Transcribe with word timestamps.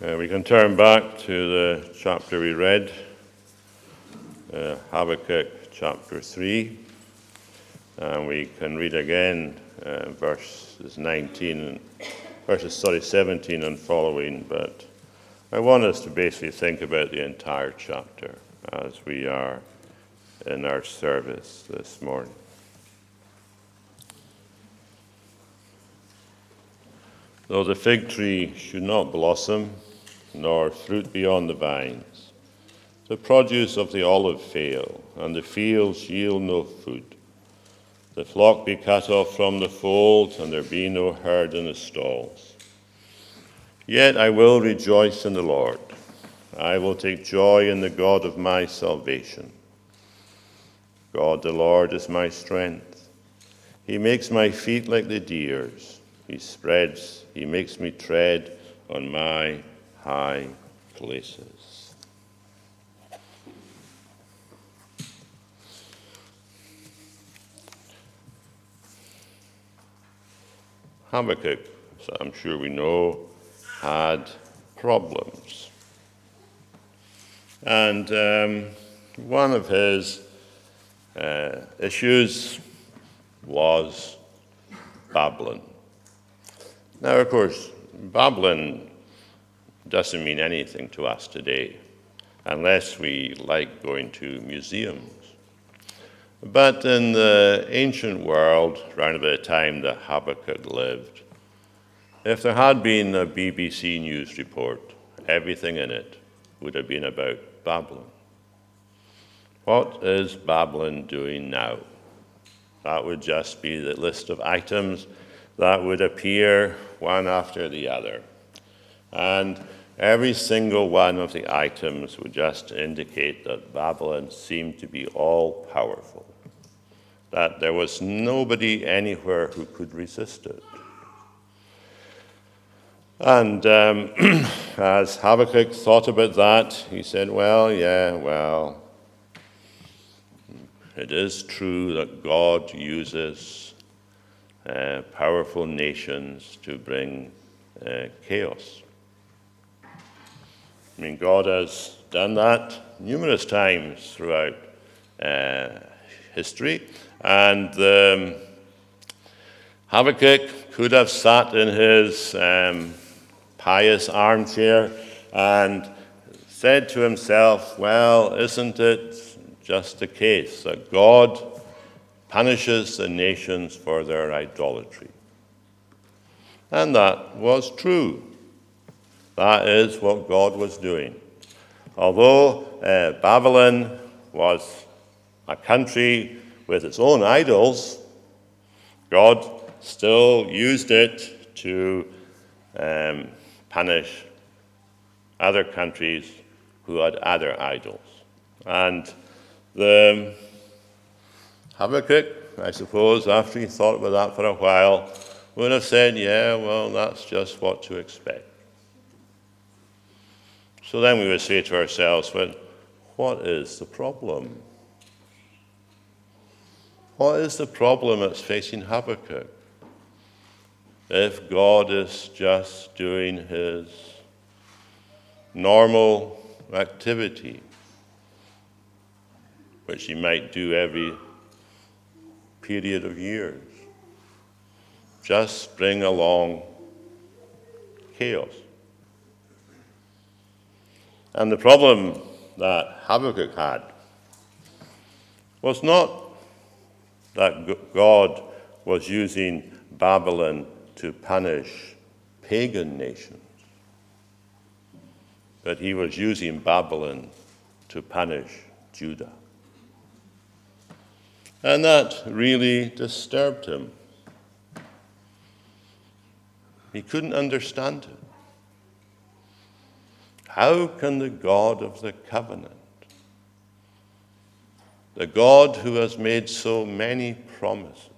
Uh, 0.00 0.14
we 0.16 0.28
can 0.28 0.44
turn 0.44 0.76
back 0.76 1.18
to 1.18 1.26
the 1.26 1.90
chapter 1.92 2.38
we 2.38 2.52
read, 2.52 2.92
uh, 4.52 4.76
Habakkuk 4.92 5.72
chapter 5.72 6.20
3, 6.20 6.78
and 7.96 8.28
we 8.28 8.48
can 8.60 8.76
read 8.76 8.94
again 8.94 9.58
uh, 9.82 10.10
verses 10.10 10.98
19, 10.98 11.80
verses 12.46 12.76
sorry, 12.76 13.00
17 13.00 13.64
and 13.64 13.76
following, 13.76 14.46
but 14.48 14.86
I 15.50 15.58
want 15.58 15.82
us 15.82 15.98
to 16.02 16.10
basically 16.10 16.52
think 16.52 16.80
about 16.80 17.10
the 17.10 17.24
entire 17.24 17.72
chapter 17.72 18.38
as 18.72 19.04
we 19.04 19.26
are 19.26 19.60
in 20.46 20.64
our 20.64 20.84
service 20.84 21.64
this 21.68 22.00
morning. 22.00 22.32
Though 27.48 27.64
the 27.64 27.74
fig 27.74 28.08
tree 28.08 28.54
should 28.56 28.84
not 28.84 29.10
blossom, 29.10 29.70
nor 30.38 30.70
fruit 30.70 31.12
beyond 31.12 31.50
the 31.50 31.54
vines. 31.54 32.32
The 33.08 33.16
produce 33.16 33.76
of 33.76 33.92
the 33.92 34.02
olive 34.02 34.40
fail, 34.40 35.02
and 35.16 35.34
the 35.34 35.42
fields 35.42 36.08
yield 36.08 36.42
no 36.42 36.64
food. 36.64 37.14
The 38.14 38.24
flock 38.24 38.66
be 38.66 38.76
cut 38.76 39.08
off 39.08 39.36
from 39.36 39.60
the 39.60 39.68
fold, 39.68 40.34
and 40.38 40.52
there 40.52 40.62
be 40.62 40.88
no 40.88 41.12
herd 41.12 41.54
in 41.54 41.66
the 41.66 41.74
stalls. 41.74 42.54
Yet 43.86 44.16
I 44.16 44.30
will 44.30 44.60
rejoice 44.60 45.24
in 45.24 45.32
the 45.32 45.42
Lord. 45.42 45.78
I 46.58 46.78
will 46.78 46.94
take 46.94 47.24
joy 47.24 47.70
in 47.70 47.80
the 47.80 47.90
God 47.90 48.24
of 48.24 48.36
my 48.36 48.66
salvation. 48.66 49.52
God 51.12 51.42
the 51.42 51.52
Lord 51.52 51.92
is 51.92 52.08
my 52.08 52.28
strength. 52.28 53.08
He 53.86 53.96
makes 53.96 54.30
my 54.30 54.50
feet 54.50 54.88
like 54.88 55.08
the 55.08 55.20
deer's. 55.20 56.00
He 56.26 56.38
spreads, 56.38 57.24
he 57.32 57.46
makes 57.46 57.80
me 57.80 57.90
tread 57.90 58.58
on 58.90 59.08
my 59.08 59.62
high 60.08 60.48
places. 60.94 61.94
Habakkuk, 71.10 71.60
as 72.00 72.08
I'm 72.22 72.32
sure 72.32 72.56
we 72.56 72.70
know, 72.70 73.18
had 73.82 74.30
problems. 74.76 75.68
And 77.64 78.10
um, 78.10 78.66
one 79.26 79.52
of 79.52 79.68
his 79.68 80.22
uh, 81.16 81.66
issues 81.78 82.60
was 83.44 84.16
Babylon. 85.12 85.60
Now, 86.98 87.16
of 87.16 87.28
course, 87.28 87.68
Babylon 87.92 88.88
doesn't 89.88 90.24
mean 90.24 90.38
anything 90.38 90.88
to 90.90 91.06
us 91.06 91.26
today 91.26 91.76
unless 92.44 92.98
we 92.98 93.34
like 93.40 93.82
going 93.82 94.10
to 94.12 94.40
museums. 94.40 95.12
But 96.42 96.84
in 96.84 97.12
the 97.12 97.66
ancient 97.68 98.24
world, 98.24 98.78
around 98.96 99.16
about 99.16 99.38
the 99.38 99.44
time 99.44 99.80
that 99.82 99.98
Habakkuk 99.98 100.66
lived, 100.66 101.22
if 102.24 102.42
there 102.42 102.54
had 102.54 102.82
been 102.82 103.14
a 103.14 103.26
BBC 103.26 104.00
news 104.00 104.38
report, 104.38 104.94
everything 105.26 105.76
in 105.76 105.90
it 105.90 106.16
would 106.60 106.74
have 106.74 106.88
been 106.88 107.04
about 107.04 107.38
Babylon. 107.64 108.04
What 109.64 110.02
is 110.02 110.34
Babylon 110.34 111.06
doing 111.06 111.50
now? 111.50 111.78
That 112.84 113.04
would 113.04 113.20
just 113.20 113.60
be 113.60 113.78
the 113.78 114.00
list 114.00 114.30
of 114.30 114.40
items 114.40 115.06
that 115.58 115.82
would 115.82 116.00
appear 116.00 116.76
one 117.00 117.26
after 117.26 117.68
the 117.68 117.88
other. 117.88 118.22
And 119.12 119.60
Every 119.98 120.32
single 120.32 120.90
one 120.90 121.18
of 121.18 121.32
the 121.32 121.52
items 121.52 122.18
would 122.18 122.32
just 122.32 122.70
indicate 122.70 123.44
that 123.44 123.74
Babylon 123.74 124.30
seemed 124.30 124.78
to 124.78 124.86
be 124.86 125.06
all 125.08 125.66
powerful, 125.72 126.24
that 127.32 127.58
there 127.58 127.72
was 127.72 128.00
nobody 128.00 128.86
anywhere 128.86 129.48
who 129.48 129.64
could 129.66 129.92
resist 129.92 130.46
it. 130.46 130.62
And 133.18 133.66
um, 133.66 134.12
as 134.76 135.16
Habakkuk 135.16 135.72
thought 135.72 136.06
about 136.06 136.34
that, 136.34 136.72
he 136.90 137.02
said, 137.02 137.28
Well, 137.28 137.72
yeah, 137.72 138.12
well, 138.12 138.80
it 140.94 141.10
is 141.10 141.42
true 141.42 141.94
that 141.94 142.22
God 142.22 142.72
uses 142.72 143.74
uh, 144.64 145.02
powerful 145.12 145.66
nations 145.66 146.58
to 146.62 146.78
bring 146.78 147.32
uh, 147.84 148.04
chaos. 148.24 148.82
I 150.98 151.00
mean, 151.00 151.16
God 151.16 151.46
has 151.46 151.96
done 152.10 152.34
that 152.34 152.74
numerous 152.98 153.44
times 153.44 154.14
throughout 154.14 154.56
uh, 155.22 155.68
history. 156.34 156.88
And 157.20 157.68
um, 157.74 158.34
Habakkuk 159.86 160.72
could 160.72 160.90
have 160.90 161.08
sat 161.08 161.54
in 161.54 161.68
his 161.68 162.34
um, 162.34 162.94
pious 163.58 164.08
armchair 164.08 164.90
and 165.32 165.88
said 166.48 166.88
to 166.90 167.00
himself, 167.00 167.78
Well, 167.78 168.34
isn't 168.34 168.80
it 168.80 169.38
just 169.62 170.00
the 170.00 170.08
case 170.08 170.64
that 170.64 170.90
God 170.90 171.62
punishes 172.28 172.96
the 172.96 173.08
nations 173.08 173.76
for 173.76 174.02
their 174.02 174.32
idolatry? 174.32 175.10
And 176.72 176.94
that 176.96 177.36
was 177.36 177.70
true. 177.76 178.27
That 179.38 179.68
is 179.68 180.02
what 180.02 180.28
God 180.28 180.56
was 180.56 180.78
doing. 180.78 181.14
Although 181.96 182.64
uh, 182.82 183.12
Babylon 183.20 183.96
was 184.32 184.84
a 185.46 185.54
country 185.54 186.38
with 186.66 186.84
its 186.84 186.98
own 186.98 187.22
idols, 187.22 187.98
God 189.10 189.48
still 189.78 190.48
used 190.50 190.90
it 190.90 191.54
to 191.58 192.12
um, 192.80 193.28
punish 193.68 194.24
other 195.38 195.62
countries 195.62 196.28
who 196.82 196.96
had 196.96 197.14
other 197.14 197.54
idols. 197.62 198.00
And 198.66 199.08
the 199.76 200.34
Habakkuk, 201.76 202.26
I 202.60 202.72
suppose, 202.72 203.28
after 203.28 203.60
he 203.60 203.66
thought 203.66 204.00
about 204.00 204.10
that 204.10 204.34
for 204.34 204.46
a 204.46 204.54
while, 204.54 205.12
would 205.54 205.70
have 205.70 205.84
said, 205.84 206.18
Yeah, 206.18 206.56
well, 206.56 206.90
that's 206.90 207.24
just 207.24 207.62
what 207.62 207.84
to 207.84 207.98
expect. 207.98 208.47
So 210.90 211.02
then 211.02 211.18
we 211.18 211.28
would 211.28 211.42
say 211.42 211.60
to 211.60 211.76
ourselves, 211.76 212.32
well, 212.32 212.54
what 213.16 213.46
is 213.46 213.78
the 213.78 213.84
problem? 213.84 214.62
What 217.18 217.40
is 217.40 217.58
the 217.58 217.66
problem 217.66 218.20
that's 218.20 218.40
facing 218.40 218.80
Habakkuk? 218.80 219.48
If 221.10 221.50
God 221.50 221.90
is 221.90 222.30
just 222.34 222.96
doing 222.96 223.48
his 223.48 223.90
normal 225.52 226.40
activity, 226.72 227.62
which 229.84 230.04
he 230.04 230.14
might 230.14 230.52
do 230.52 230.72
every 230.72 231.12
period 232.62 233.04
of 233.04 233.18
years, 233.18 233.60
just 235.22 235.76
bring 235.76 236.02
along 236.02 236.62
chaos. 238.18 238.54
And 241.38 241.52
the 241.52 241.56
problem 241.56 242.20
that 242.56 242.98
Habakkuk 243.02 243.54
had 243.54 243.82
was 245.62 245.84
not 245.84 246.32
that 247.36 247.94
God 247.94 248.42
was 248.84 249.08
using 249.08 249.70
Babylon 249.92 250.66
to 250.96 251.12
punish 251.12 251.94
pagan 252.42 252.98
nations, 252.98 253.38
but 255.62 255.78
he 255.78 255.94
was 255.94 256.18
using 256.18 256.58
Babylon 256.58 257.30
to 257.90 258.02
punish 258.02 258.50
Judah. 258.92 259.30
And 261.62 261.84
that 261.84 262.20
really 262.26 262.90
disturbed 262.90 263.64
him. 263.66 263.92
He 266.92 267.00
couldn't 267.00 267.34
understand 267.34 268.06
it. 268.10 268.27
How 270.58 270.88
can 270.88 271.20
the 271.20 271.30
God 271.30 271.84
of 271.84 272.00
the 272.00 272.10
covenant, 272.12 272.72
the 275.14 275.28
God 275.28 275.76
who 275.76 275.94
has 275.94 276.18
made 276.18 276.48
so 276.48 276.84
many 276.84 277.34
promises, 277.60 278.10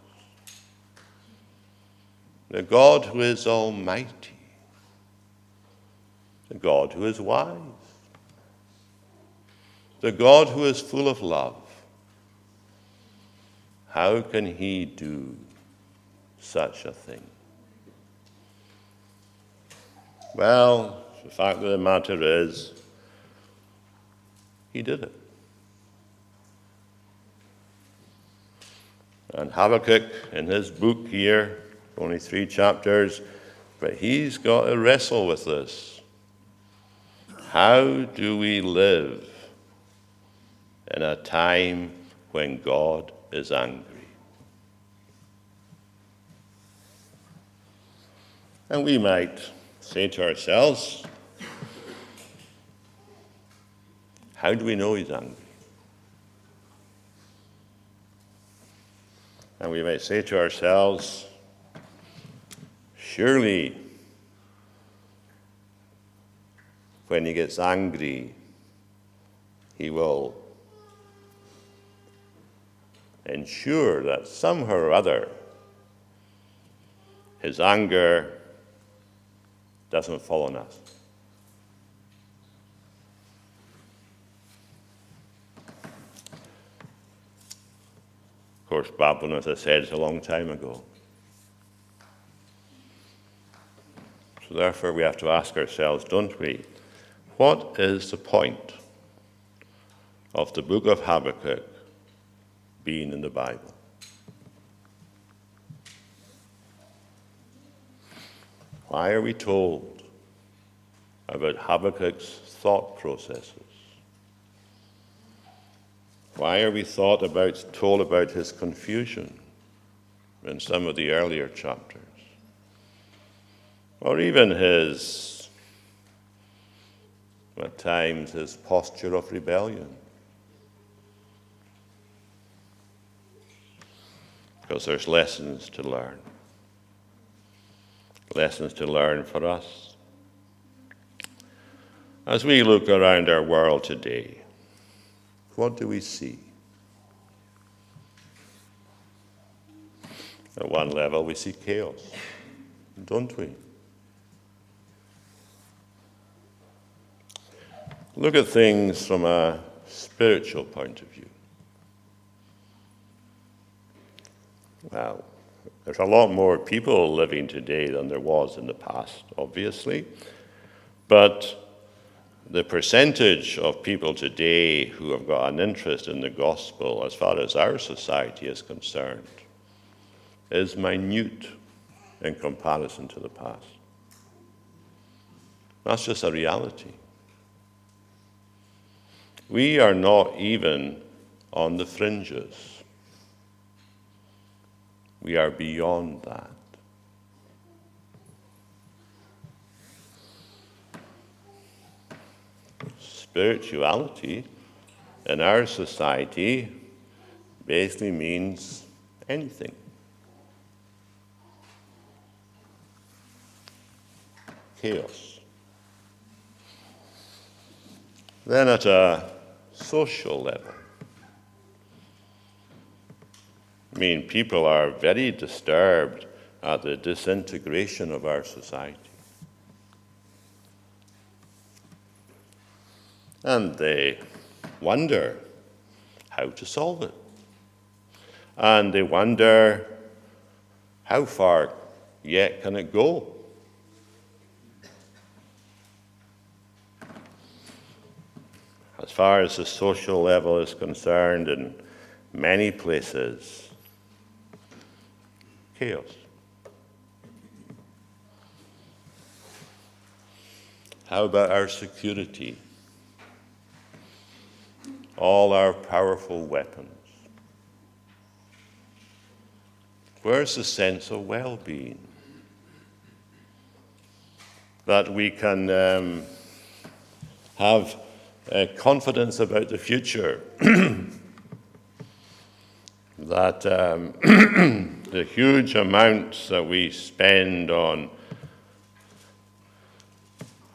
the 2.49 2.63
God 2.63 3.05
who 3.05 3.21
is 3.21 3.47
almighty, 3.47 4.39
the 6.49 6.55
God 6.55 6.95
who 6.95 7.05
is 7.05 7.21
wise, 7.21 7.59
the 10.01 10.11
God 10.11 10.49
who 10.49 10.65
is 10.65 10.81
full 10.81 11.11
of 11.11 11.21
love, 11.21 11.63
how 13.91 14.23
can 14.23 14.47
he 14.47 14.87
do 14.87 15.37
such 16.39 16.87
a 16.87 16.93
thing? 16.95 17.23
Well, 20.35 21.05
The 21.25 21.31
fact 21.31 21.58
of 21.58 21.70
the 21.70 21.78
matter 21.78 22.19
is, 22.22 22.72
he 24.72 24.82
did 24.82 25.02
it. 25.02 25.12
And 29.34 29.52
Habakkuk, 29.52 30.11
in 30.32 30.46
his 30.46 30.70
book 30.70 31.06
here, 31.06 31.62
only 31.99 32.19
three 32.19 32.46
chapters, 32.46 33.20
but 33.78 33.94
he's 33.94 34.38
got 34.38 34.67
to 34.67 34.78
wrestle 34.78 35.26
with 35.26 35.44
this. 35.44 36.00
How 37.50 38.02
do 38.02 38.38
we 38.38 38.61
live 38.61 39.28
in 40.94 41.02
a 41.02 41.17
time 41.17 41.93
when 42.32 42.61
God 42.62 43.12
is 43.32 43.52
angry? 43.52 43.84
And 48.69 48.84
we 48.84 48.99
might 48.99 49.40
say 49.81 50.06
to 50.08 50.22
ourselves, 50.22 51.05
how 54.41 54.55
do 54.55 54.65
we 54.65 54.75
know 54.75 54.95
he's 54.95 55.11
angry? 55.11 55.37
And 59.61 59.71
we 59.71 59.83
might 59.83 60.01
say 60.01 60.23
to 60.23 60.39
ourselves, 60.39 61.27
surely 62.97 63.77
when 67.09 67.27
he 67.27 67.35
gets 67.35 67.59
angry, 67.59 68.35
he 69.77 69.91
will 69.91 70.35
ensure 73.27 74.03
that 74.05 74.27
somehow 74.27 74.73
or 74.73 74.91
other 74.91 75.29
his 77.41 77.61
anger 77.61 78.39
doesn't 79.91 80.23
fall 80.23 80.47
on 80.47 80.57
us. 80.57 81.00
Course, 88.70 88.90
Babylon, 88.96 89.37
as 89.37 89.49
I 89.49 89.55
said, 89.55 89.82
is 89.82 89.90
a 89.90 89.96
long 89.96 90.20
time 90.20 90.49
ago. 90.49 90.81
So, 94.49 94.55
therefore, 94.55 94.93
we 94.93 95.02
have 95.02 95.17
to 95.19 95.28
ask 95.28 95.56
ourselves, 95.56 96.05
don't 96.05 96.38
we? 96.38 96.64
What 97.37 97.81
is 97.81 98.12
the 98.12 98.17
point 98.17 98.75
of 100.37 100.52
the 100.55 100.62
book 100.62 100.87
of 100.87 101.00
Habakkuk 101.00 101.67
being 102.84 103.12
in 103.12 103.20
the 103.20 103.28
Bible? 103.28 103.75
Why 108.87 109.11
are 109.11 109.20
we 109.20 109.34
told 109.34 110.05
about 111.28 111.56
Habakkuk's 111.56 112.40
thought 112.44 112.99
processes? 112.99 113.69
Why 116.41 116.63
are 116.63 116.71
we 116.71 116.85
thought 116.85 117.23
about, 117.23 117.63
told 117.75 118.01
about 118.01 118.31
his 118.31 118.51
confusion 118.51 119.39
in 120.43 120.59
some 120.59 120.87
of 120.87 120.97
the 120.97 121.11
earlier 121.11 121.49
chapters? 121.49 122.01
Or 124.01 124.19
even 124.19 124.49
his, 124.49 125.51
at 127.59 127.77
times, 127.77 128.33
his 128.33 128.57
posture 128.57 129.15
of 129.17 129.31
rebellion? 129.31 129.95
Because 134.63 134.87
there's 134.87 135.07
lessons 135.07 135.69
to 135.69 135.83
learn 135.83 136.19
lessons 138.35 138.73
to 138.73 138.87
learn 138.87 139.25
for 139.25 139.45
us. 139.45 139.97
As 142.27 142.47
we 142.47 142.63
look 142.63 142.89
around 142.89 143.29
our 143.29 143.43
world 143.43 143.85
today, 143.85 144.40
what 145.61 145.77
do 145.77 145.87
we 145.87 146.01
see? 146.01 146.39
At 150.57 150.67
one 150.71 150.89
level, 150.89 151.23
we 151.23 151.35
see 151.35 151.53
chaos, 151.53 152.01
don't 153.05 153.37
we? 153.37 153.51
Look 158.17 158.35
at 158.37 158.49
things 158.49 159.07
from 159.07 159.27
a 159.27 159.61
spiritual 159.87 160.65
point 160.65 161.03
of 161.03 161.09
view. 161.09 161.29
Well, 164.91 165.23
there's 165.85 165.99
a 165.99 166.05
lot 166.05 166.29
more 166.29 166.56
people 166.56 167.15
living 167.15 167.47
today 167.47 167.91
than 167.91 168.09
there 168.09 168.19
was 168.19 168.56
in 168.56 168.67
the 168.67 168.73
past, 168.73 169.25
obviously. 169.37 170.06
But 171.06 171.69
the 172.50 172.64
percentage 172.64 173.58
of 173.58 173.81
people 173.81 174.12
today 174.12 174.87
who 174.87 175.12
have 175.12 175.25
got 175.25 175.52
an 175.52 175.61
interest 175.61 176.08
in 176.08 176.20
the 176.20 176.31
gospel, 176.31 177.05
as 177.06 177.14
far 177.14 177.38
as 177.38 177.55
our 177.55 177.79
society 177.79 178.49
is 178.49 178.61
concerned, 178.61 179.26
is 180.50 180.76
minute 180.76 181.47
in 182.23 182.35
comparison 182.35 183.06
to 183.06 183.20
the 183.20 183.29
past. 183.29 183.64
That's 185.85 186.05
just 186.05 186.25
a 186.25 186.32
reality. 186.32 186.91
We 189.49 189.79
are 189.79 189.94
not 189.94 190.37
even 190.37 191.00
on 191.53 191.76
the 191.76 191.87
fringes. 191.87 192.82
We 195.23 195.37
are 195.37 195.50
beyond 195.53 196.23
that. 196.25 196.50
Spirituality 203.31 204.44
in 205.27 205.41
our 205.41 205.67
society 205.67 206.69
basically 207.65 208.11
means 208.11 208.85
anything. 209.29 209.73
Chaos. 214.82 215.38
Then, 218.47 218.67
at 218.69 218.87
a 218.87 219.31
social 219.73 220.43
level, 220.43 220.75
I 223.94 223.99
mean, 223.99 224.27
people 224.27 224.65
are 224.67 224.91
very 224.91 225.31
disturbed 225.31 226.27
at 226.62 226.82
the 226.82 226.97
disintegration 226.97 228.11
of 228.11 228.25
our 228.25 228.43
society. 228.43 228.97
And 233.44 233.75
they 233.77 234.20
wonder 234.81 235.39
how 236.29 236.51
to 236.51 236.67
solve 236.67 237.03
it. 237.03 237.15
And 238.56 238.93
they 238.93 239.03
wonder 239.03 239.87
how 241.05 241.25
far 241.25 241.73
yet 242.23 242.63
can 242.63 242.77
it 242.77 242.93
go? 242.93 243.35
As 249.03 249.11
far 249.11 249.41
as 249.41 249.56
the 249.56 249.65
social 249.65 250.23
level 250.23 250.59
is 250.59 250.75
concerned, 250.75 251.49
in 251.49 251.75
many 252.32 252.70
places, 252.70 253.70
chaos. 255.79 256.05
How 261.06 261.25
about 261.25 261.51
our 261.51 261.67
security? 261.67 262.56
All 265.20 265.53
our 265.53 265.72
powerful 265.72 266.44
weapons. 266.44 266.89
Where's 270.22 270.56
the 270.56 270.65
sense 270.65 271.10
of 271.10 271.27
well 271.27 271.56
being? 271.56 271.98
That 274.86 275.12
we 275.12 275.31
can 275.31 275.70
um, 275.70 276.22
have 277.56 277.96
uh, 278.50 278.67
confidence 278.77 279.41
about 279.41 279.69
the 279.69 279.79
future. 279.79 280.41
that 283.19 283.67
um, 283.67 284.15
the 285.10 285.24
huge 285.24 285.74
amounts 285.74 286.48
that 286.48 286.67
we 286.67 286.91
spend 286.91 287.70
on 287.70 288.10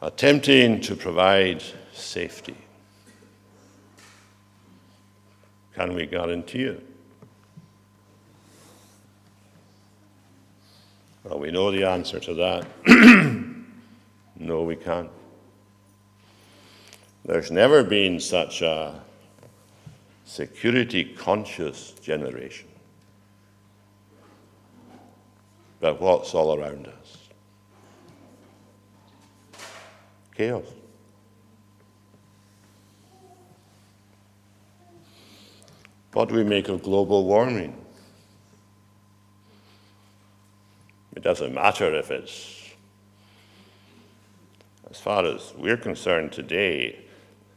attempting 0.02 0.80
to 0.80 0.94
provide 0.96 1.62
safety. 1.92 2.56
Can 5.76 5.94
we 5.94 6.06
guarantee 6.06 6.64
it? 6.64 6.84
Well, 11.22 11.38
we 11.38 11.52
know 11.52 11.70
the 11.70 11.84
answer 11.84 12.18
to 12.18 12.34
that. 12.34 12.66
no, 14.36 14.62
we 14.62 14.74
can't. 14.74 15.10
There's 17.24 17.52
never 17.52 17.84
been 17.84 18.18
such 18.18 18.62
a 18.62 19.00
security 20.24 21.04
conscious 21.04 21.92
generation 22.02 22.66
but 25.80 26.00
what's 26.00 26.34
all 26.34 26.58
around 26.58 26.88
us. 26.88 27.18
chaos. 30.34 30.64
What 36.16 36.30
do 36.30 36.34
we 36.34 36.44
make 36.44 36.70
of 36.70 36.82
global 36.82 37.26
warming? 37.26 37.76
It 41.14 41.22
doesn't 41.22 41.52
matter 41.52 41.94
if 41.94 42.10
it's, 42.10 42.70
as 44.90 44.98
far 44.98 45.26
as 45.26 45.52
we're 45.58 45.76
concerned 45.76 46.32
today, 46.32 47.04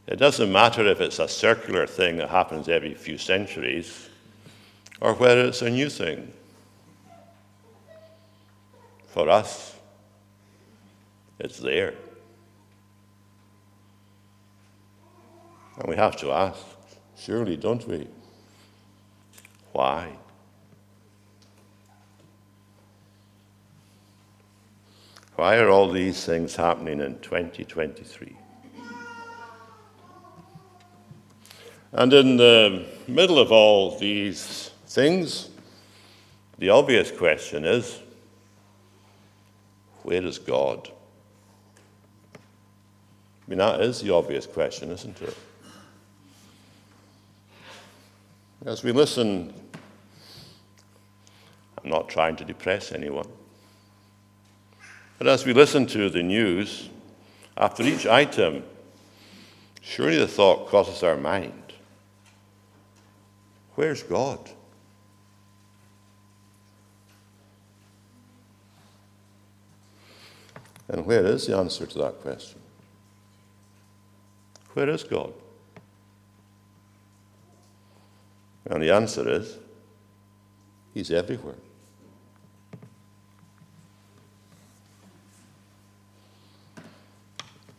it 0.06 0.16
doesn't 0.16 0.52
matter 0.52 0.86
if 0.86 1.00
it's 1.00 1.18
a 1.20 1.26
circular 1.26 1.86
thing 1.86 2.18
that 2.18 2.28
happens 2.28 2.68
every 2.68 2.92
few 2.92 3.16
centuries 3.16 4.10
or 5.00 5.14
whether 5.14 5.46
it's 5.46 5.62
a 5.62 5.70
new 5.70 5.88
thing. 5.88 6.30
For 9.06 9.30
us, 9.30 9.74
it's 11.38 11.60
there. 11.60 11.94
And 15.78 15.88
we 15.88 15.96
have 15.96 16.18
to 16.18 16.30
ask, 16.30 16.60
surely, 17.16 17.56
don't 17.56 17.88
we? 17.88 18.06
Why? 19.72 20.12
Why 25.36 25.58
are 25.58 25.70
all 25.70 25.90
these 25.90 26.24
things 26.24 26.56
happening 26.56 27.00
in 27.00 27.18
2023? 27.20 28.36
And 31.92 32.12
in 32.12 32.36
the 32.36 32.86
middle 33.08 33.38
of 33.38 33.50
all 33.50 33.98
these 33.98 34.70
things, 34.86 35.48
the 36.58 36.70
obvious 36.70 37.10
question 37.10 37.64
is 37.64 38.00
where 40.02 40.22
is 40.24 40.38
God? 40.38 40.90
I 42.34 42.38
mean, 43.48 43.58
that 43.58 43.80
is 43.80 44.00
the 44.00 44.12
obvious 44.12 44.46
question, 44.46 44.90
isn't 44.90 45.20
it? 45.22 45.36
As 48.66 48.84
we 48.84 48.92
listen, 48.92 49.54
I'm 51.82 51.90
not 51.90 52.10
trying 52.10 52.36
to 52.36 52.44
depress 52.44 52.92
anyone, 52.92 53.28
but 55.16 55.26
as 55.26 55.46
we 55.46 55.54
listen 55.54 55.86
to 55.86 56.10
the 56.10 56.22
news, 56.22 56.90
after 57.56 57.82
each 57.82 58.06
item, 58.06 58.62
surely 59.80 60.18
the 60.18 60.28
thought 60.28 60.68
crosses 60.68 61.02
our 61.02 61.16
mind 61.16 61.54
where's 63.76 64.02
God? 64.02 64.50
And 70.88 71.06
where 71.06 71.24
is 71.24 71.46
the 71.46 71.56
answer 71.56 71.86
to 71.86 71.98
that 71.98 72.20
question? 72.20 72.60
Where 74.74 74.90
is 74.90 75.02
God? 75.02 75.32
And 78.70 78.82
the 78.82 78.94
answer 78.94 79.28
is 79.28 79.58
He's 80.94 81.10
everywhere. 81.10 81.56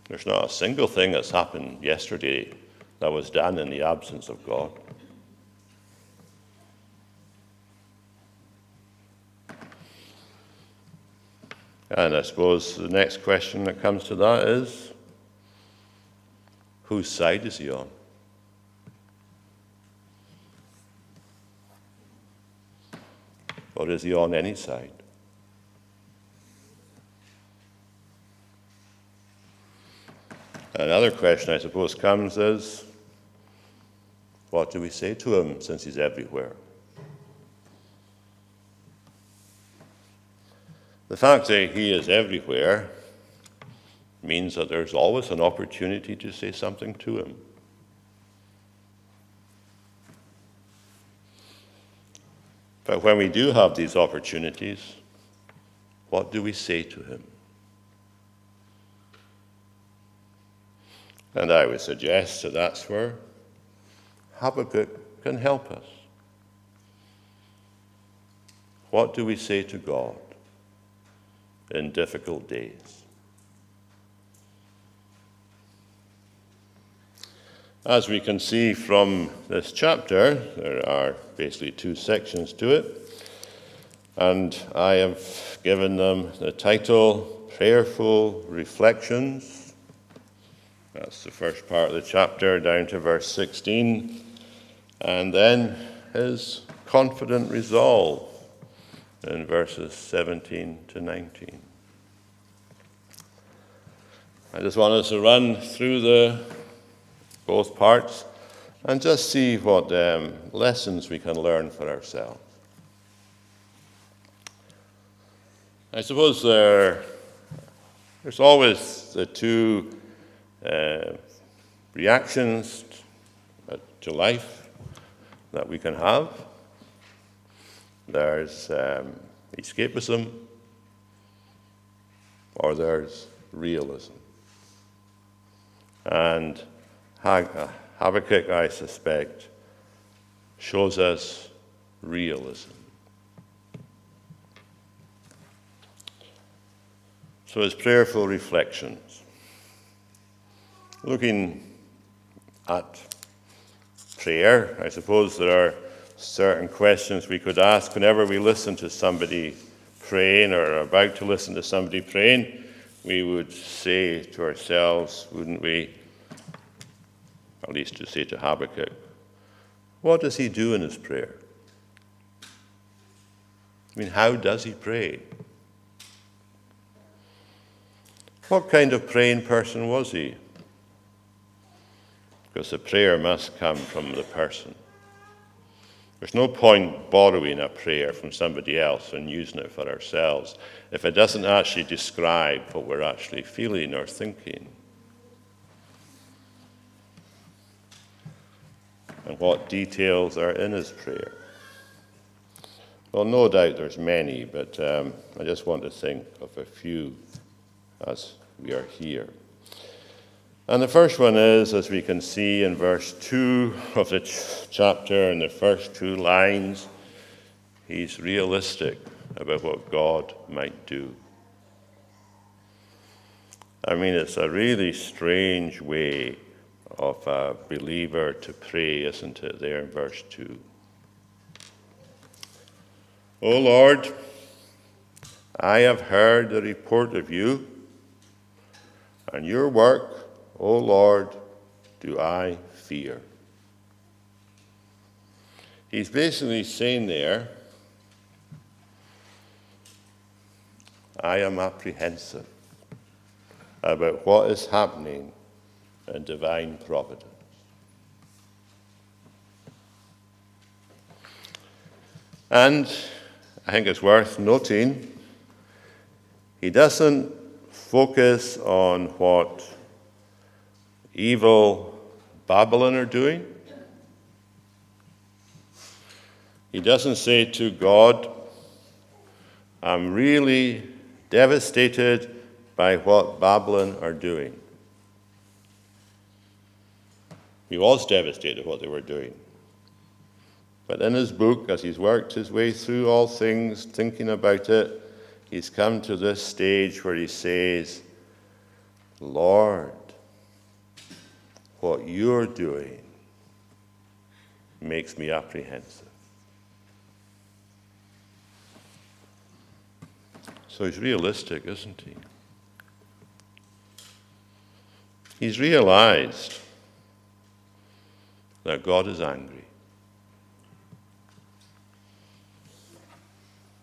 There's 0.08 0.26
not 0.26 0.46
a 0.46 0.50
single 0.50 0.88
thing 0.88 1.12
that's 1.12 1.32
happened 1.32 1.84
yesterday 1.84 2.54
that 3.00 3.12
was 3.12 3.30
done 3.30 3.58
in 3.58 3.70
the 3.70 3.82
absence 3.82 4.30
of 4.30 4.46
God. 4.46 4.72
And 11.92 12.16
I 12.16 12.22
suppose 12.22 12.78
the 12.78 12.88
next 12.88 13.24
question 13.24 13.64
that 13.66 13.82
comes 13.82 14.06
to 14.06 14.16
that 14.16 14.48
is 14.48 14.92
whose 16.84 17.10
side 17.10 17.46
is 17.46 17.58
he 17.58 17.70
on? 17.70 17.88
Or 23.82 23.90
is 23.90 24.04
he 24.04 24.14
on 24.14 24.36
any 24.36 24.54
side? 24.54 24.92
Another 30.76 31.10
question, 31.10 31.56
I 31.56 31.58
suppose, 31.58 31.96
comes 31.96 32.38
is 32.38 32.86
what 34.52 34.70
do 34.70 34.80
we 34.80 34.92
say 34.92 35.16
to 35.16 35.36
him 35.36 35.62
since 35.62 35.84
he's 35.84 35.98
everywhere? 35.98 36.52
The 41.08 41.18
fact 41.18 41.48
that 41.48 41.72
he 41.72 41.92
is 41.92 42.08
everywhere 42.08 42.88
means 44.22 44.54
that 44.54 44.70
there's 44.70 44.94
always 44.94 45.32
an 45.32 45.42
opportunity 45.42 46.16
to 46.18 46.32
say 46.32 46.52
something 46.52 46.94
to 46.96 47.18
him. 47.18 47.36
But 52.84 53.04
when 53.04 53.18
we 53.18 53.30
do 53.30 53.52
have 53.52 53.76
these 53.76 53.96
opportunities, 53.96 54.96
what 56.10 56.32
do 56.32 56.42
we 56.42 56.54
say 56.54 56.84
to 56.84 57.04
him? 57.04 57.24
And 61.36 61.52
I 61.52 61.66
would 61.66 61.80
suggest 61.80 62.42
that 62.44 62.54
that's 62.54 62.90
where 62.90 63.16
Habakkuk 64.36 65.24
can 65.24 65.38
help 65.38 65.72
us. 65.72 65.86
What 68.90 69.14
do 69.14 69.26
we 69.26 69.38
say 69.38 69.64
to 69.64 69.78
God? 69.78 70.18
in 71.74 71.92
difficult 71.92 72.48
days. 72.48 73.01
As 77.86 78.08
we 78.08 78.20
can 78.20 78.40
see 78.40 78.76
from 78.76 79.32
this 79.48 79.72
chapter, 79.72 80.36
there 80.56 80.88
are 80.88 81.16
basically 81.36 81.72
two 81.72 81.96
sections 81.96 82.54
to 82.54 82.70
it, 82.70 83.26
and 84.18 84.56
I 84.76 84.94
have 84.94 85.58
given 85.64 85.98
them 85.98 86.32
the 86.40 86.52
title 86.52 87.50
Prayerful 87.58 88.46
Reflections. 88.48 89.74
That's 90.94 91.24
the 91.24 91.32
first 91.32 91.68
part 91.68 91.88
of 91.88 91.96
the 91.96 92.04
chapter, 92.04 92.60
down 92.60 92.86
to 92.88 93.00
verse 93.00 93.28
16, 93.32 94.26
and 95.02 95.34
then 95.34 95.76
his 96.14 96.62
confident 96.86 97.50
resolve 97.50 98.30
in 99.24 99.48
verses 99.48 99.94
17 99.94 100.86
to 100.90 101.02
19. 101.02 101.60
I 104.54 104.60
just 104.60 104.78
want 104.78 104.94
us 104.94 105.10
to 105.10 105.20
run 105.20 105.56
through 105.56 106.02
the 106.02 106.46
both 107.52 107.76
parts 107.76 108.24
and 108.86 109.02
just 109.02 109.30
see 109.30 109.58
what 109.58 109.92
um, 109.92 110.34
lessons 110.54 111.10
we 111.10 111.20
can 111.20 111.36
learn 111.36 111.70
for 111.70 111.90
ourselves. 111.90 112.40
I 115.92 116.00
suppose 116.00 116.42
there, 116.42 117.04
there's 118.24 118.40
always 118.40 119.12
the 119.14 119.26
two 119.26 120.00
uh, 120.66 121.18
reactions 121.94 122.86
to 124.00 124.14
life 124.14 124.70
that 125.52 125.68
we 125.68 125.78
can 125.78 125.96
have 125.96 126.30
there's 128.08 128.70
um, 128.72 129.14
escapism, 129.58 130.32
or 132.56 132.76
there's 132.76 133.28
realism. 133.52 134.14
And 136.06 136.62
Uh, 137.24 137.68
Habakkuk, 138.00 138.50
I 138.50 138.68
suspect, 138.68 139.48
shows 140.58 140.98
us 140.98 141.50
realism. 142.02 142.72
So, 147.46 147.62
his 147.62 147.76
prayerful 147.76 148.28
reflections, 148.28 149.22
looking 151.04 151.76
at 152.68 153.00
prayer, 154.18 154.78
I 154.82 154.90
suppose 154.90 155.38
there 155.38 155.68
are 155.68 155.76
certain 156.16 156.68
questions 156.68 157.28
we 157.28 157.38
could 157.38 157.60
ask 157.60 157.94
whenever 157.94 158.26
we 158.26 158.40
listen 158.40 158.76
to 158.78 158.90
somebody 158.90 159.56
praying 160.00 160.54
or 160.54 160.64
are 160.64 160.82
about 160.82 161.16
to 161.18 161.26
listen 161.26 161.54
to 161.56 161.62
somebody 161.62 162.02
praying. 162.02 162.64
We 163.04 163.22
would 163.22 163.52
say 163.52 164.24
to 164.24 164.44
ourselves, 164.44 165.28
wouldn't 165.32 165.62
we? 165.62 166.01
At 167.64 167.74
least 167.74 167.96
to 167.98 168.06
say 168.06 168.24
to 168.26 168.38
Habakkuk, 168.38 168.92
what 170.02 170.22
does 170.22 170.38
he 170.38 170.50
do 170.50 170.74
in 170.74 170.82
his 170.82 170.98
prayer? 170.98 171.36
I 172.44 174.00
mean, 174.00 174.10
how 174.10 174.36
does 174.36 174.64
he 174.64 174.72
pray? 174.72 175.20
What 178.48 178.70
kind 178.70 178.94
of 178.94 179.08
praying 179.08 179.44
person 179.44 179.88
was 179.88 180.12
he? 180.12 180.36
Because 182.52 182.72
the 182.72 182.80
prayer 182.80 183.18
must 183.18 183.58
come 183.58 183.78
from 183.78 184.12
the 184.12 184.24
person. 184.24 184.76
There's 186.20 186.36
no 186.36 186.48
point 186.48 187.10
borrowing 187.10 187.60
a 187.60 187.70
prayer 187.70 188.14
from 188.14 188.32
somebody 188.32 188.80
else 188.80 189.14
and 189.14 189.30
using 189.30 189.60
it 189.60 189.72
for 189.72 189.88
ourselves 189.90 190.56
if 190.92 191.04
it 191.04 191.12
doesn't 191.12 191.46
actually 191.46 191.84
describe 191.84 192.62
what 192.74 192.86
we're 192.86 193.02
actually 193.02 193.42
feeling 193.42 193.94
or 193.94 194.06
thinking. 194.06 194.68
And 199.26 199.40
what 199.40 199.70
details 199.70 200.38
are 200.38 200.52
in 200.52 200.72
his 200.72 200.92
prayer? 200.92 201.34
Well, 203.12 203.26
no 203.26 203.50
doubt 203.50 203.76
there's 203.76 203.98
many, 203.98 204.46
but 204.46 204.80
um, 204.80 205.14
I 205.40 205.44
just 205.44 205.68
want 205.68 205.84
to 205.84 205.90
think 205.90 206.26
of 206.40 206.58
a 206.58 206.64
few 206.64 207.16
as 208.08 208.34
we 208.60 208.74
are 208.74 208.86
here. 208.86 209.28
And 210.68 210.82
the 210.82 210.88
first 210.88 211.20
one 211.20 211.36
is, 211.36 211.74
as 211.74 211.90
we 211.90 212.02
can 212.02 212.22
see 212.22 212.64
in 212.64 212.76
verse 212.76 213.12
2 213.20 213.74
of 213.96 214.10
the 214.10 214.22
ch- 214.22 214.70
chapter, 214.70 215.32
in 215.32 215.40
the 215.40 215.50
first 215.50 215.94
two 215.94 216.16
lines, 216.16 216.88
he's 217.88 218.20
realistic 218.20 218.98
about 219.36 219.64
what 219.64 219.92
God 219.92 220.34
might 220.48 220.86
do. 220.86 221.14
I 223.86 223.96
mean, 223.96 224.14
it's 224.14 224.38
a 224.38 224.50
really 224.50 224.94
strange 224.94 225.82
way 225.82 226.38
of 227.02 227.26
a 227.26 227.56
believer 227.68 228.32
to 228.32 228.54
pray, 228.54 229.04
isn't 229.04 229.44
it, 229.44 229.60
there 229.60 229.80
in 229.80 229.90
verse 229.90 230.24
2? 230.30 230.58
O 233.42 233.60
Lord, 233.60 234.14
I 235.60 235.80
have 235.80 236.02
heard 236.02 236.52
the 236.52 236.62
report 236.62 237.16
of 237.16 237.32
you, 237.32 237.68
and 239.34 239.46
your 239.46 239.68
work, 239.68 240.30
O 240.60 240.78
Lord, 240.78 241.36
do 242.00 242.20
I 242.20 242.58
fear. 242.74 243.20
He's 245.90 246.10
basically 246.10 246.64
saying 246.64 247.08
there, 247.08 247.50
I 251.20 251.40
am 251.40 251.58
apprehensive 251.58 252.46
about 253.84 254.26
what 254.26 254.52
is 254.52 254.68
happening 254.68 255.32
in 256.08 256.24
divine 256.24 256.78
providence. 256.86 257.26
And 262.50 262.86
I 263.66 263.72
think 263.72 263.88
it's 263.88 264.02
worth 264.02 264.40
noting 264.40 265.18
he 266.60 266.70
doesn't 266.70 267.34
focus 267.72 268.58
on 268.58 269.08
what 269.18 269.68
evil 271.14 272.00
Babylon 272.46 272.96
are 272.96 273.06
doing. 273.06 273.46
He 276.72 276.80
doesn't 276.80 277.16
say 277.16 277.46
to 277.46 277.72
God, 277.72 278.30
I'm 279.82 280.14
really 280.14 280.88
devastated 281.30 282.36
by 282.76 282.98
what 282.98 283.40
Babylon 283.40 283.98
are 284.02 284.14
doing. 284.14 284.60
He 287.72 287.78
was 287.78 288.06
devastated 288.06 288.66
what 288.66 288.82
they 288.82 288.90
were 288.90 289.00
doing. 289.00 289.34
But 290.88 291.02
in 291.02 291.14
his 291.14 291.32
book, 291.32 291.70
as 291.70 291.82
he's 291.82 291.98
worked 291.98 292.34
his 292.34 292.52
way 292.52 292.74
through 292.74 293.10
all 293.10 293.28
things, 293.28 293.86
thinking 293.86 294.30
about 294.30 294.70
it, 294.70 295.02
he's 295.50 295.70
come 295.70 296.02
to 296.02 296.18
this 296.18 296.44
stage 296.44 297.02
where 297.02 297.16
he 297.16 297.28
says, 297.28 298.02
Lord, 299.22 299.94
what 301.80 302.06
you're 302.06 302.46
doing 302.46 303.02
makes 304.82 305.18
me 305.18 305.32
apprehensive. 305.32 306.10
So 310.68 310.84
he's 310.84 311.00
realistic, 311.00 311.66
isn't 311.66 312.02
he? 312.02 312.16
He's 315.40 315.58
realized 315.58 316.58
that 318.64 318.84
God 318.84 319.08
is 319.08 319.22
angry. 319.22 319.66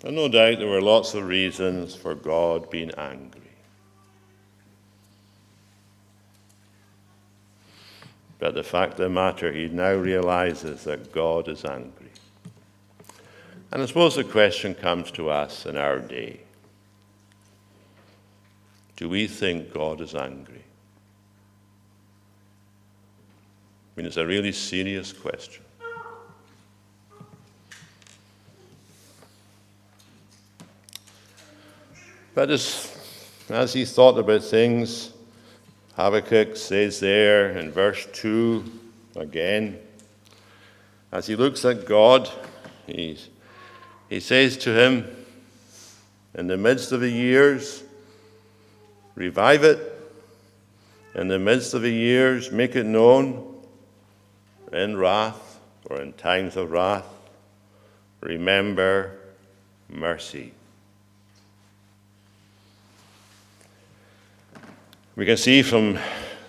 And 0.05 0.15
no 0.15 0.29
doubt 0.29 0.59
there 0.59 0.69
were 0.69 0.81
lots 0.81 1.15
of 1.15 1.27
reasons 1.27 1.95
for 1.95 2.15
God 2.15 2.71
being 2.71 2.93
angry. 2.97 3.39
But 8.39 8.55
the 8.55 8.63
fact 8.63 8.93
of 8.93 8.99
the 8.99 9.09
matter, 9.09 9.53
he 9.53 9.67
now 9.69 9.95
realizes 9.95 10.85
that 10.85 11.13
God 11.13 11.49
is 11.49 11.65
angry. 11.65 12.11
And 13.73 13.83
I 13.83 13.87
suppose 13.87 14.15
the 14.15 14.25
question 14.25 14.75
comes 14.75 15.11
to 15.13 15.29
us 15.29 15.67
in 15.67 15.77
our 15.77 15.99
day 15.99 16.41
Do 18.97 19.09
we 19.09 19.27
think 19.27 19.73
God 19.73 20.01
is 20.01 20.15
angry? 20.15 20.63
I 23.88 23.88
mean, 23.99 24.07
it's 24.07 24.17
a 24.17 24.25
really 24.25 24.53
serious 24.53 25.13
question. 25.13 25.65
But 32.33 32.49
as, 32.51 32.97
as 33.49 33.73
he 33.73 33.85
thought 33.85 34.17
about 34.17 34.45
things, 34.45 35.13
Habakkuk 35.97 36.57
says 36.57 37.01
there 37.01 37.51
in 37.59 37.73
verse 37.73 38.07
2 38.13 38.65
again, 39.17 39.81
as 41.11 41.27
he 41.27 41.35
looks 41.35 41.65
at 41.65 41.85
God, 41.85 42.31
he's, 42.87 43.29
he 44.09 44.21
says 44.21 44.57
to 44.59 44.79
him, 44.79 45.11
In 46.37 46.47
the 46.47 46.57
midst 46.57 46.93
of 46.93 47.01
the 47.01 47.11
years, 47.11 47.83
revive 49.17 49.65
it. 49.65 49.93
In 51.17 51.27
the 51.27 51.41
midst 51.41 51.75
of 51.75 51.83
the 51.83 51.93
years, 51.93 52.53
make 52.53 52.77
it 52.77 52.87
known. 52.87 53.48
In 54.73 54.97
wrath 54.97 55.61
or 55.87 56.01
in 56.01 56.13
times 56.13 56.57
of 56.57 56.71
wrath, 56.71 57.07
remember 58.21 59.19
mercy. 59.89 60.53
We 65.17 65.25
can 65.25 65.37
see 65.37 65.63
from 65.63 65.99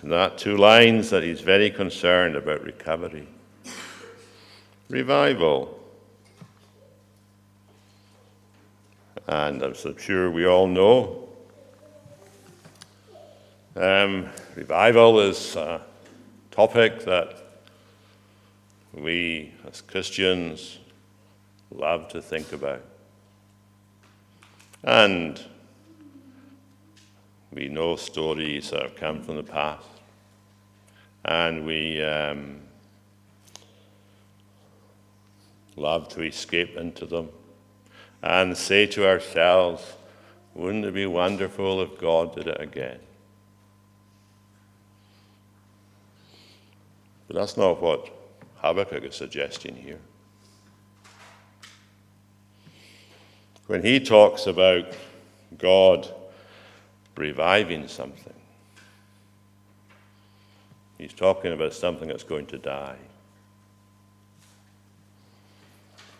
that 0.03 0.38
two 0.38 0.58
lines 0.58 1.10
that 1.10 1.23
he's 1.23 1.41
very 1.41 1.71
concerned 1.71 2.36
about 2.36 2.63
recovery. 2.63 3.27
Revival. 4.89 5.79
And 9.27 9.62
I'm 9.62 9.75
so 9.75 9.95
sure 9.95 10.29
we 10.29 10.45
all 10.45 10.67
know, 10.67 11.29
um, 13.75 14.27
revival 14.55 15.19
is 15.19 15.55
a 15.55 15.82
topic 16.51 17.05
that 17.05 17.48
we 18.93 19.54
as 19.67 19.82
Christians 19.82 20.80
love 21.71 22.08
to 22.10 22.21
think 22.21 22.52
about. 22.52 22.84
And 24.84 25.39
we 27.52 27.67
know 27.67 27.95
stories 27.95 28.71
that 28.71 28.82
have 28.82 28.95
come 28.95 29.21
from 29.21 29.36
the 29.36 29.43
past, 29.43 29.86
and 31.25 31.65
we 31.65 32.02
um, 32.02 32.62
love 35.75 36.08
to 36.10 36.21
escape 36.23 36.78
into 36.78 37.06
them 37.06 37.30
and 38.21 38.56
say 38.56 38.86
to 38.86 39.08
ourselves, 39.08 39.93
wouldn't 40.54 40.86
it 40.86 40.93
be 40.93 41.06
wonderful 41.06 41.82
if 41.82 41.97
God 41.99 42.36
did 42.36 42.47
it 42.47 42.60
again? 42.60 42.99
But 47.28 47.38
that's 47.38 47.58
not 47.58 47.82
what 47.82 48.18
Habakkuk 48.62 49.04
is 49.04 49.15
suggesting 49.15 49.76
here. 49.76 50.00
When 53.67 53.84
he 53.84 54.00
talks 54.00 54.48
about 54.48 54.93
God 55.58 56.12
reviving 57.19 57.88
something. 57.88 58.34
He's 60.98 61.13
talking 61.13 61.54
about 61.54 61.74
something 61.74 62.08
that's 62.08 62.24
going 62.24 62.45
to 62.48 62.58
die. 62.58 62.98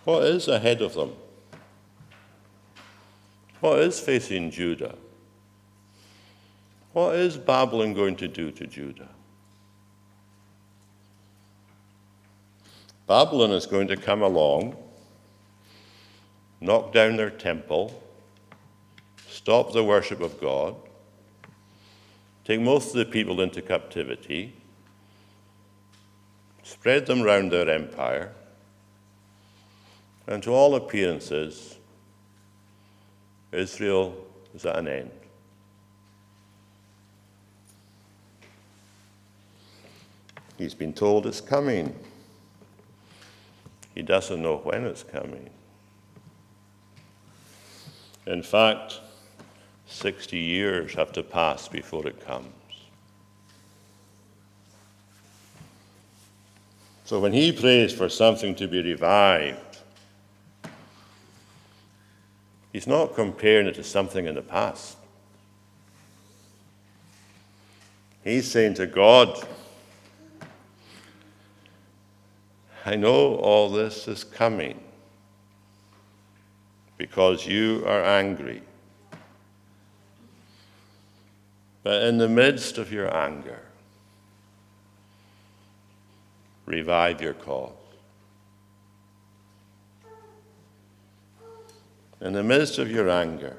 What 0.04 0.24
is 0.24 0.48
ahead 0.48 0.82
of 0.82 0.94
them? 0.94 1.14
What 3.60 3.80
is 3.80 4.00
facing 4.00 4.52
Judah? 4.52 4.96
What 6.94 7.16
is 7.16 7.38
Babylon 7.38 7.94
going 7.94 8.16
to 8.18 8.28
do 8.28 8.52
to 8.52 8.68
Judah? 8.68 9.10
Babylon 13.10 13.50
is 13.50 13.66
going 13.66 13.88
to 13.88 13.98
come 13.98 14.22
along, 14.22 14.78
knock 16.62 16.94
down 16.94 17.18
their 17.18 17.32
temple, 17.32 18.04
stop 19.28 19.74
the 19.74 19.84
worship 19.84 20.22
of 20.22 20.40
God, 20.40 20.76
take 22.46 22.62
most 22.62 22.90
of 22.90 22.98
the 22.98 23.06
people 23.06 23.42
into 23.42 23.64
captivity, 23.64 24.54
spread 26.62 27.08
them 27.08 27.24
round 27.24 27.52
their 27.52 27.68
empire, 27.68 28.32
and 30.28 30.44
to 30.44 30.52
all 30.52 30.76
appearances, 30.76 31.80
Israel 33.52 34.24
is 34.54 34.68
at 34.68 34.78
an 34.78 34.88
end. 34.88 35.12
He's 40.60 40.76
been 40.76 40.94
told 40.94 41.26
it's 41.26 41.42
coming. 41.42 41.96
He 44.00 44.04
doesn't 44.04 44.42
know 44.42 44.56
when 44.56 44.86
it's 44.86 45.04
coming. 45.04 45.50
In 48.26 48.42
fact, 48.42 49.02
60 49.88 50.38
years 50.38 50.94
have 50.94 51.12
to 51.12 51.22
pass 51.22 51.68
before 51.68 52.08
it 52.08 52.26
comes. 52.26 52.48
So 57.04 57.20
when 57.20 57.34
he 57.34 57.52
prays 57.52 57.92
for 57.92 58.08
something 58.08 58.56
to 58.56 58.70
be 58.70 58.82
revived, 58.82 59.80
he's 62.72 62.88
not 62.88 63.16
comparing 63.16 63.68
it 63.68 63.76
to 63.76 63.84
something 63.84 64.28
in 64.28 64.36
the 64.36 64.42
past. 64.42 64.96
He's 68.24 68.50
saying 68.50 68.76
to 68.76 68.88
God, 68.88 69.46
I 72.90 72.96
know 72.96 73.36
all 73.36 73.70
this 73.70 74.08
is 74.08 74.24
coming 74.24 74.80
because 76.98 77.46
you 77.46 77.84
are 77.86 78.04
angry. 78.04 78.64
But 81.84 82.02
in 82.06 82.18
the 82.18 82.28
midst 82.28 82.80
of 82.80 82.92
your 82.92 83.16
anger, 83.16 83.60
revive 86.66 87.22
your 87.22 87.36
cause. 87.36 87.74
In 92.22 92.34
the 92.34 92.42
midst 92.42 92.80
of 92.80 92.90
your 92.90 93.08
anger, 93.08 93.56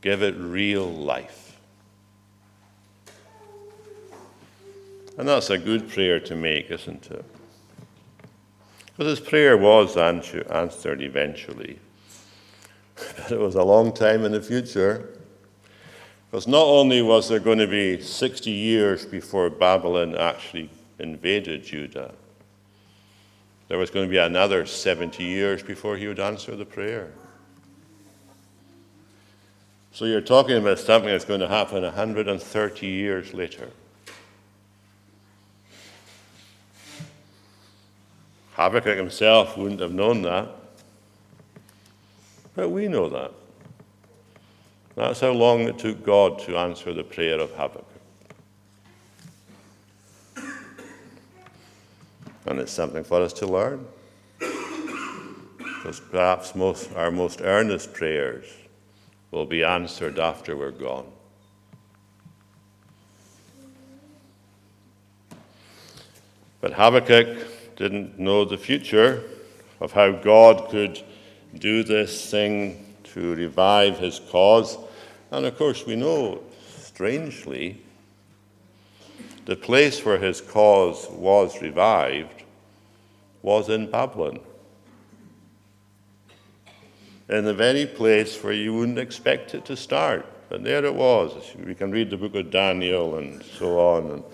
give 0.00 0.22
it 0.22 0.36
real 0.38 0.90
life. 0.90 1.47
And 5.18 5.26
that's 5.26 5.50
a 5.50 5.58
good 5.58 5.90
prayer 5.90 6.20
to 6.20 6.36
make, 6.36 6.70
isn't 6.70 7.10
it? 7.10 7.24
Because 8.86 9.18
his 9.18 9.28
prayer 9.28 9.56
was 9.56 9.96
answered 9.96 11.02
eventually. 11.02 11.78
But 13.16 13.32
it 13.32 13.38
was 13.38 13.56
a 13.56 13.62
long 13.62 13.92
time 13.92 14.24
in 14.24 14.32
the 14.32 14.40
future. 14.40 15.08
Because 16.30 16.46
not 16.46 16.64
only 16.64 17.02
was 17.02 17.28
there 17.28 17.40
going 17.40 17.58
to 17.58 17.66
be 17.66 18.00
60 18.00 18.50
years 18.50 19.04
before 19.06 19.50
Babylon 19.50 20.16
actually 20.16 20.70
invaded 20.98 21.64
Judah, 21.64 22.14
there 23.66 23.78
was 23.78 23.90
going 23.90 24.06
to 24.06 24.10
be 24.10 24.18
another 24.18 24.66
70 24.66 25.22
years 25.22 25.62
before 25.62 25.96
he 25.96 26.06
would 26.06 26.20
answer 26.20 26.54
the 26.54 26.64
prayer. 26.64 27.12
So 29.92 30.04
you're 30.04 30.20
talking 30.20 30.56
about 30.56 30.78
something 30.78 31.10
that's 31.10 31.24
going 31.24 31.40
to 31.40 31.48
happen 31.48 31.82
130 31.82 32.86
years 32.86 33.34
later. 33.34 33.70
Habakkuk 38.58 38.96
himself 38.96 39.56
wouldn't 39.56 39.80
have 39.80 39.92
known 39.92 40.22
that, 40.22 40.48
but 42.56 42.70
we 42.70 42.88
know 42.88 43.08
that. 43.08 43.30
That's 44.96 45.20
how 45.20 45.30
long 45.30 45.60
it 45.60 45.78
took 45.78 46.04
God 46.04 46.40
to 46.40 46.56
answer 46.56 46.92
the 46.92 47.04
prayer 47.04 47.38
of 47.38 47.52
Habakkuk. 47.52 47.84
And 52.46 52.58
it's 52.58 52.72
something 52.72 53.04
for 53.04 53.22
us 53.22 53.32
to 53.34 53.46
learn. 53.46 53.86
Because 54.38 56.00
perhaps 56.00 56.56
most, 56.56 56.92
our 56.96 57.12
most 57.12 57.40
earnest 57.42 57.92
prayers 57.92 58.46
will 59.30 59.46
be 59.46 59.62
answered 59.62 60.18
after 60.18 60.56
we're 60.56 60.72
gone. 60.72 61.06
But 66.60 66.72
Habakkuk 66.72 67.57
didn't 67.78 68.18
know 68.18 68.44
the 68.44 68.58
future 68.58 69.24
of 69.80 69.92
how 69.92 70.12
God 70.12 70.68
could 70.68 71.02
do 71.54 71.82
this 71.82 72.30
thing 72.30 72.84
to 73.14 73.34
revive 73.34 73.98
his 73.98 74.20
cause 74.30 74.76
and 75.30 75.44
of 75.44 75.56
course, 75.58 75.84
we 75.86 75.96
know, 75.96 76.42
strangely, 76.80 77.82
the 79.44 79.56
place 79.56 80.04
where 80.04 80.18
his 80.18 80.40
cause 80.40 81.06
was 81.10 81.60
revived 81.60 82.44
was 83.42 83.68
in 83.68 83.90
Babylon. 83.90 84.40
In 87.28 87.44
the 87.44 87.54
very 87.54 87.84
place 87.84 88.42
where 88.42 88.54
you 88.54 88.74
wouldn't 88.74 88.98
expect 88.98 89.54
it 89.54 89.66
to 89.66 89.76
start. 89.76 90.26
But 90.48 90.64
there 90.64 90.84
it 90.84 90.94
was. 90.94 91.34
We 91.62 91.74
can 91.74 91.90
read 91.90 92.08
the 92.08 92.16
book 92.16 92.34
of 92.34 92.50
Daniel 92.50 93.18
and 93.18 93.42
so 93.42 93.78
on. 93.78 94.10
And 94.10 94.24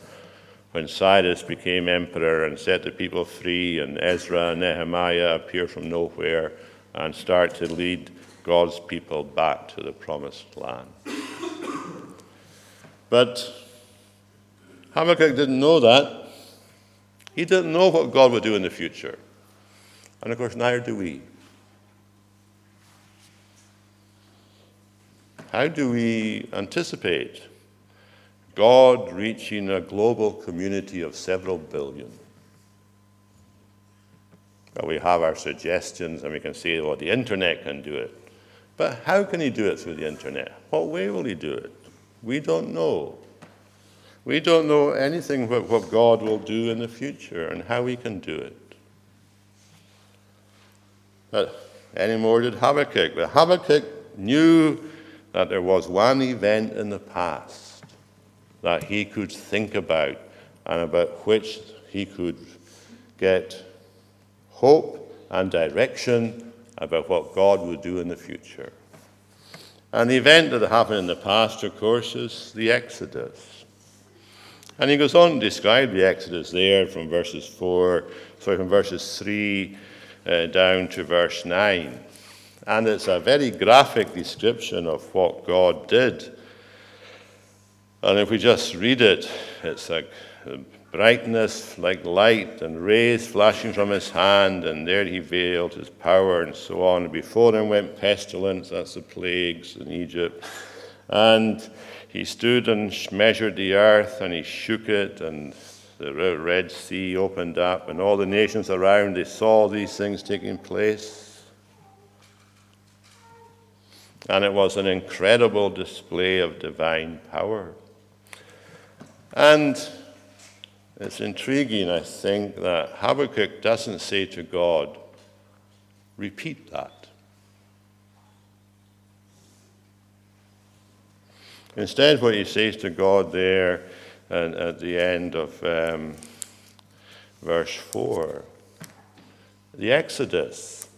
when 0.75 0.89
Cyrus 0.89 1.41
became 1.41 1.89
emperor 1.89 2.47
and 2.47 2.59
set 2.59 2.83
the 2.83 2.91
people 2.91 3.25
free, 3.25 3.79
and 3.79 3.97
Ezra 4.03 4.51
and 4.51 4.61
Nehemiah 4.61 5.37
appear 5.37 5.69
from 5.69 5.89
nowhere 5.89 6.51
and 6.97 7.15
start 7.15 7.55
to 7.55 7.73
lead 7.73 8.11
God's 8.43 8.81
people 8.81 9.23
back 9.23 9.69
to 9.69 9.85
the 9.85 9.93
promised 9.93 10.57
land. 10.57 10.89
But 13.09 13.55
Habakkuk 14.95 15.37
didn't 15.37 15.61
know 15.61 15.79
that. 15.79 16.27
He 17.37 17.45
didn't 17.45 17.73
know 17.73 17.91
what 17.91 18.13
God 18.13 18.33
would 18.33 18.43
do 18.43 18.57
in 18.57 18.63
the 18.63 18.71
future. 18.71 19.17
And 20.25 20.33
of 20.33 20.39
course, 20.39 20.57
neither 20.57 20.81
do 20.81 20.97
we. 20.97 21.23
How 25.53 25.69
do 25.69 25.93
we 25.93 26.49
anticipate 26.53 27.45
God 28.55 29.13
reaching 29.13 29.71
a 29.71 29.81
global 29.81 30.33
community 30.33 31.03
of 31.03 31.17
several 31.17 31.59
billion? 31.59 32.11
Well, 34.77 34.89
we 34.89 34.99
have 34.99 35.23
our 35.23 35.37
suggestions 35.37 36.23
and 36.23 36.33
we 36.33 36.41
can 36.41 36.55
say, 36.55 36.81
well, 36.81 36.97
the 36.97 37.11
internet 37.11 37.63
can 37.63 37.83
do 37.83 37.95
it. 37.95 38.17
But 38.77 39.01
how 39.05 39.23
can 39.25 39.41
he 39.41 39.51
do 39.51 39.67
it 39.67 39.79
through 39.79 39.95
the 39.95 40.07
internet? 40.07 40.53
What 40.71 40.89
way 40.89 41.09
will 41.11 41.25
he 41.25 41.35
do 41.35 41.53
it? 41.53 41.73
We 42.23 42.41
don't 42.41 42.73
know. 42.73 43.19
We 44.25 44.41
don't 44.41 44.67
know 44.67 44.91
anything 44.91 45.45
about 45.45 45.69
what 45.69 45.91
God 45.91 46.23
will 46.23 46.39
do 46.39 46.71
in 46.71 46.79
the 46.79 46.89
future 46.89 47.49
and 47.49 47.63
how 47.63 47.87
he 47.87 47.97
can 47.97 48.21
do 48.21 48.35
it. 48.35 48.57
But 51.31 51.71
any 51.97 52.17
more 52.17 52.41
did 52.41 52.55
Habakkuk. 52.55 53.15
But 53.15 53.31
Habakkuk 53.31 53.85
knew 54.17 54.81
that 55.33 55.49
there 55.49 55.63
was 55.63 55.89
one 55.89 56.23
event 56.23 56.73
in 56.73 56.91
the 56.91 56.99
past 56.99 57.64
that 58.65 58.83
he 58.83 59.05
could 59.05 59.31
think 59.31 59.75
about 59.75 60.17
and 60.65 60.81
about 60.81 61.27
which 61.27 61.61
he 61.91 62.07
could 62.07 62.39
get 63.19 63.63
hope 64.49 65.15
and 65.31 65.51
direction 65.51 66.51
about 66.79 67.11
what 67.11 67.35
God 67.35 67.61
would 67.61 67.83
do 67.83 67.99
in 67.99 68.09
the 68.09 68.17
future. 68.17 68.73
And 69.93 70.09
the 70.09 70.17
event 70.17 70.51
that 70.51 70.67
happened 70.71 71.01
in 71.01 71.07
the 71.07 71.15
past, 71.15 71.63
of 71.63 71.79
course, 71.79 72.15
is 72.15 72.53
the 72.55 72.73
Exodus. 72.73 73.67
And 74.79 74.91
he 74.91 74.97
goes 74.97 75.15
on 75.15 75.35
to 75.35 75.41
describe 75.41 75.93
the 75.93 76.03
Exodus 76.03 76.51
there 76.51 76.87
from 76.87 77.11
verses 77.11 77.47
4, 77.47 78.05
sorry, 78.41 78.57
from 78.57 78.69
verses 78.69 79.19
3 79.19 79.77
uh, 80.27 80.47
down 80.47 80.89
to 80.89 81.05
verse 81.05 81.45
9. 81.45 82.01
And 82.67 82.89
it's 82.89 83.09
a 83.09 83.21
very 83.21 83.51
graphic 83.51 84.15
description 84.15 84.87
of 84.87 85.15
what 85.15 85.47
God 85.47 85.87
did. 85.87 86.35
And 88.05 88.19
if 88.19 88.31
we 88.31 88.37
just 88.37 88.75
read 88.75 89.01
it, 89.01 89.31
it's 89.63 89.89
like 89.89 90.11
uh, 90.47 90.59
brightness 90.93 91.79
like 91.79 92.05
light 92.05 92.61
and 92.61 92.85
rays 92.85 93.27
flashing 93.27 93.73
from 93.73 93.89
his 93.89 94.11
hand, 94.11 94.65
and 94.65 94.87
there 94.87 95.07
he 95.07 95.21
veiled 95.21 95.73
his 95.73 95.89
power 95.89 96.43
and 96.43 96.55
so 96.55 96.87
on. 96.87 97.09
Before 97.09 97.55
him 97.55 97.71
went 97.71 97.97
pestilence, 97.97 98.69
that's 98.69 98.93
the 98.93 99.01
plagues 99.01 99.77
in 99.77 99.91
Egypt. 99.91 100.45
And 101.09 101.67
he 102.09 102.27
stood 102.27 102.69
and 102.69 102.95
measured 103.11 103.57
the 103.57 103.73
earth, 103.73 104.21
and 104.21 104.35
he 104.35 104.43
shook 104.43 104.91
it, 104.91 105.23
and 105.23 105.55
the 105.97 106.13
Red 106.37 106.71
Sea 106.71 107.17
opened 107.17 107.57
up, 107.57 107.89
and 107.89 108.03
all 108.03 108.19
the 108.19 108.27
nations 108.27 108.69
around 108.69 109.17
they 109.17 109.25
saw 109.25 109.67
these 109.67 109.97
things 109.97 110.23
taking 110.23 110.59
place. 110.59 111.43
And 114.29 114.45
it 114.45 114.53
was 114.53 114.77
an 114.77 114.87
incredible 114.87 115.71
display 115.71 116.41
of 116.41 116.59
divine 116.59 117.19
power. 117.31 117.73
And 119.35 119.77
it's 121.01 121.21
intriguing, 121.21 121.91
I 121.91 122.01
think, 122.01 122.57
that 122.61 122.91
Habakkuk 122.91 123.61
doesn't 123.61 123.99
say 123.99 124.27
to 124.27 124.45
God, 124.45 124.97
repeat 126.17 126.71
that. 126.71 127.09
Instead, 131.77 132.23
what 132.23 132.35
he 132.35 132.45
says 132.45 132.77
to 132.77 132.91
God 132.91 133.33
there 133.33 133.83
and 134.31 134.55
at 134.55 134.79
the 134.79 134.97
end 134.97 135.35
of 135.35 135.63
um, 135.65 136.15
verse 137.43 137.75
4 137.75 138.45
the 139.77 139.91
Exodus, 139.91 140.89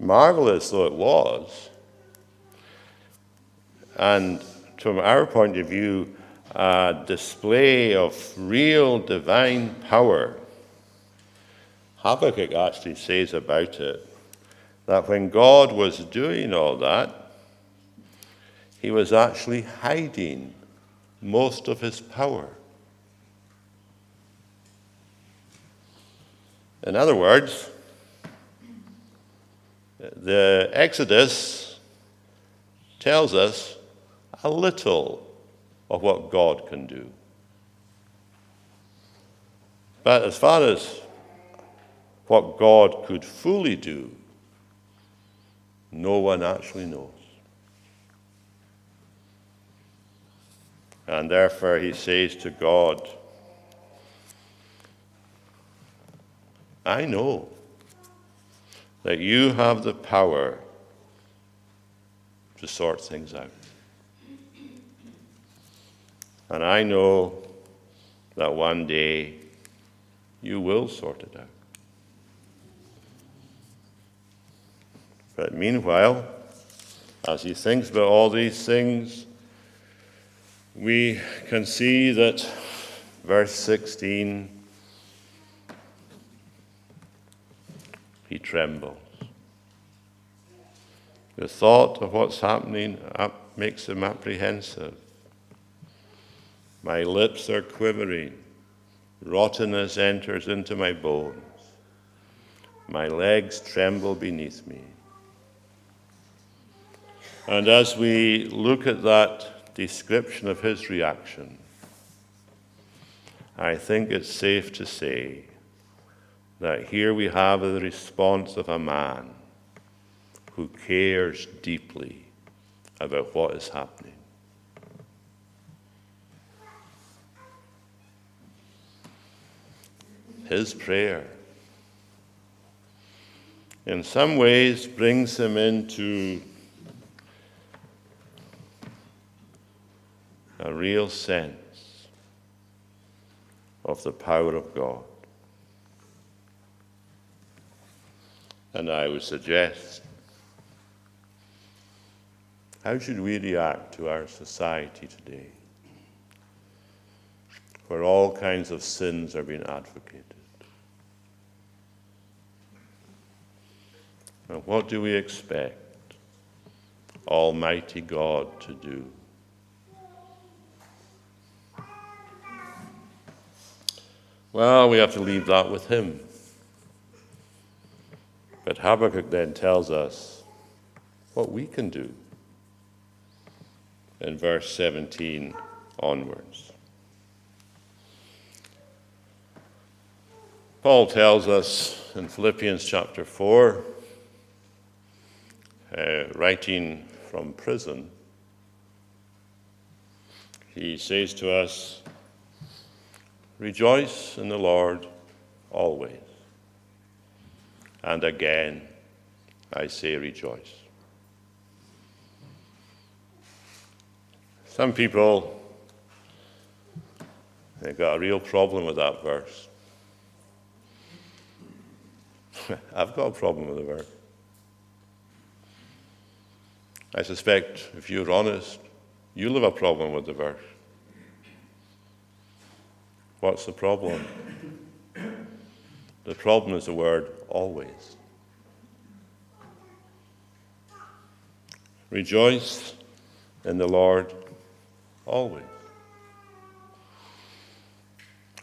marvelous 0.00 0.70
though 0.70 0.86
it 0.86 0.92
was, 0.92 1.70
and 3.96 4.42
from 4.80 4.98
our 4.98 5.24
point 5.26 5.56
of 5.56 5.68
view, 5.68 6.12
a 6.54 7.04
display 7.06 7.94
of 7.94 8.32
real 8.36 8.98
divine 8.98 9.74
power 9.88 10.36
Habakkuk 12.02 12.54
actually 12.54 12.94
says 12.94 13.34
about 13.34 13.78
it 13.78 14.06
that 14.86 15.06
when 15.06 15.28
God 15.28 15.70
was 15.70 15.98
doing 15.98 16.54
all 16.54 16.76
that, 16.78 17.14
he 18.80 18.90
was 18.90 19.12
actually 19.12 19.62
hiding 19.62 20.54
most 21.20 21.68
of 21.68 21.80
his 21.82 22.00
power. 22.00 22.48
In 26.82 26.96
other 26.96 27.14
words, 27.14 27.68
the 29.98 30.70
Exodus 30.72 31.78
tells 32.98 33.34
us 33.34 33.76
a 34.42 34.48
little 34.48 35.29
of 35.90 36.02
what 36.02 36.30
God 36.30 36.68
can 36.68 36.86
do. 36.86 37.10
But 40.04 40.22
as 40.22 40.38
far 40.38 40.62
as 40.62 41.00
what 42.28 42.58
God 42.58 43.04
could 43.06 43.24
fully 43.24 43.76
do, 43.76 44.14
no 45.90 46.18
one 46.18 46.42
actually 46.42 46.86
knows. 46.86 47.10
And 51.08 51.28
therefore, 51.28 51.78
he 51.78 51.92
says 51.92 52.36
to 52.36 52.50
God, 52.50 53.08
I 56.86 57.04
know 57.04 57.48
that 59.02 59.18
you 59.18 59.52
have 59.52 59.82
the 59.82 59.92
power 59.92 60.58
to 62.58 62.68
sort 62.68 63.00
things 63.00 63.34
out. 63.34 63.50
And 66.50 66.64
I 66.64 66.82
know 66.82 67.42
that 68.34 68.52
one 68.52 68.86
day 68.86 69.34
you 70.42 70.60
will 70.60 70.88
sort 70.88 71.22
it 71.22 71.36
out. 71.38 71.46
But 75.36 75.54
meanwhile, 75.54 76.26
as 77.26 77.42
he 77.44 77.54
thinks 77.54 77.88
about 77.88 78.08
all 78.08 78.28
these 78.30 78.66
things, 78.66 79.26
we 80.74 81.20
can 81.48 81.64
see 81.64 82.12
that 82.12 82.46
verse 83.24 83.52
16 83.52 84.48
he 88.28 88.38
trembles. 88.38 88.96
The 91.36 91.48
thought 91.48 92.02
of 92.02 92.12
what's 92.12 92.40
happening 92.40 92.98
uh, 93.14 93.30
makes 93.56 93.88
him 93.88 94.04
apprehensive. 94.04 94.94
My 96.82 97.02
lips 97.02 97.50
are 97.50 97.62
quivering. 97.62 98.32
Rottenness 99.22 99.98
enters 99.98 100.48
into 100.48 100.74
my 100.74 100.92
bones. 100.92 101.36
My 102.88 103.06
legs 103.06 103.60
tremble 103.60 104.14
beneath 104.14 104.66
me. 104.66 104.80
And 107.46 107.68
as 107.68 107.96
we 107.96 108.46
look 108.46 108.86
at 108.86 109.02
that 109.02 109.74
description 109.74 110.48
of 110.48 110.60
his 110.60 110.88
reaction, 110.88 111.58
I 113.58 113.74
think 113.74 114.10
it's 114.10 114.32
safe 114.32 114.72
to 114.74 114.86
say 114.86 115.44
that 116.60 116.88
here 116.88 117.12
we 117.12 117.26
have 117.26 117.60
the 117.60 117.80
response 117.80 118.56
of 118.56 118.68
a 118.68 118.78
man 118.78 119.30
who 120.52 120.68
cares 120.86 121.46
deeply 121.62 122.24
about 123.00 123.34
what 123.34 123.54
is 123.54 123.68
happening. 123.68 124.19
His 130.50 130.74
prayer, 130.74 131.24
in 133.86 134.02
some 134.02 134.36
ways, 134.36 134.84
brings 134.84 135.38
him 135.38 135.56
into 135.56 136.42
a 140.58 140.74
real 140.74 141.08
sense 141.08 142.08
of 143.84 144.02
the 144.02 144.10
power 144.10 144.56
of 144.56 144.74
God. 144.74 145.04
And 148.74 148.90
I 148.90 149.06
would 149.06 149.22
suggest 149.22 150.02
how 152.82 152.98
should 152.98 153.20
we 153.20 153.38
react 153.38 153.94
to 153.98 154.08
our 154.08 154.26
society 154.26 155.06
today, 155.06 155.46
where 157.86 158.02
all 158.02 158.36
kinds 158.36 158.72
of 158.72 158.82
sins 158.82 159.36
are 159.36 159.44
being 159.44 159.62
advocated? 159.62 160.24
What 164.58 164.88
do 164.88 165.00
we 165.00 165.14
expect 165.14 166.14
Almighty 167.28 168.00
God 168.00 168.60
to 168.62 168.74
do? 168.74 169.06
Well, 174.52 174.90
we 174.90 174.98
have 174.98 175.12
to 175.14 175.20
leave 175.20 175.46
that 175.46 175.70
with 175.70 175.86
Him. 175.86 176.20
But 178.64 178.78
Habakkuk 178.78 179.30
then 179.30 179.54
tells 179.54 179.90
us 179.90 180.42
what 181.34 181.52
we 181.52 181.66
can 181.66 181.88
do 181.88 182.12
in 184.20 184.36
verse 184.36 184.74
17 184.74 185.54
onwards. 186.00 186.72
Paul 190.82 191.06
tells 191.06 191.46
us 191.46 192.12
in 192.16 192.26
Philippians 192.26 192.84
chapter 192.84 193.24
4, 193.24 193.84
uh, 195.96 196.24
writing 196.34 197.06
from 197.30 197.52
prison, 197.52 198.10
he 200.74 200.96
says 200.96 201.34
to 201.34 201.50
us, 201.50 202.02
Rejoice 203.58 204.38
in 204.38 204.48
the 204.48 204.58
Lord 204.58 205.06
always. 205.70 206.16
And 208.02 208.24
again, 208.24 208.88
I 209.72 209.86
say 209.86 210.16
rejoice. 210.16 210.74
Some 214.66 214.94
people, 214.94 215.62
they've 217.82 217.98
got 217.98 218.16
a 218.16 218.18
real 218.18 218.40
problem 218.40 218.86
with 218.86 218.96
that 218.96 219.22
verse. 219.22 219.68
I've 222.94 223.14
got 223.14 223.26
a 223.26 223.32
problem 223.32 223.68
with 223.68 223.76
the 223.76 223.84
verse. 223.84 224.06
I 227.14 227.22
suspect 227.22 227.90
if 227.96 228.08
you're 228.08 228.30
honest, 228.30 228.78
you'll 229.34 229.54
have 229.54 229.64
a 229.64 229.70
problem 229.70 230.12
with 230.12 230.26
the 230.26 230.32
verse. 230.32 230.62
What's 233.40 233.66
the 233.66 233.72
problem? 233.72 234.24
The 236.24 236.34
problem 236.34 236.76
is 236.76 236.86
the 236.86 236.94
word 236.94 237.28
always. 237.48 238.16
Rejoice 242.10 242.94
in 243.64 243.78
the 243.78 243.88
Lord 243.88 244.32
always. 245.26 245.64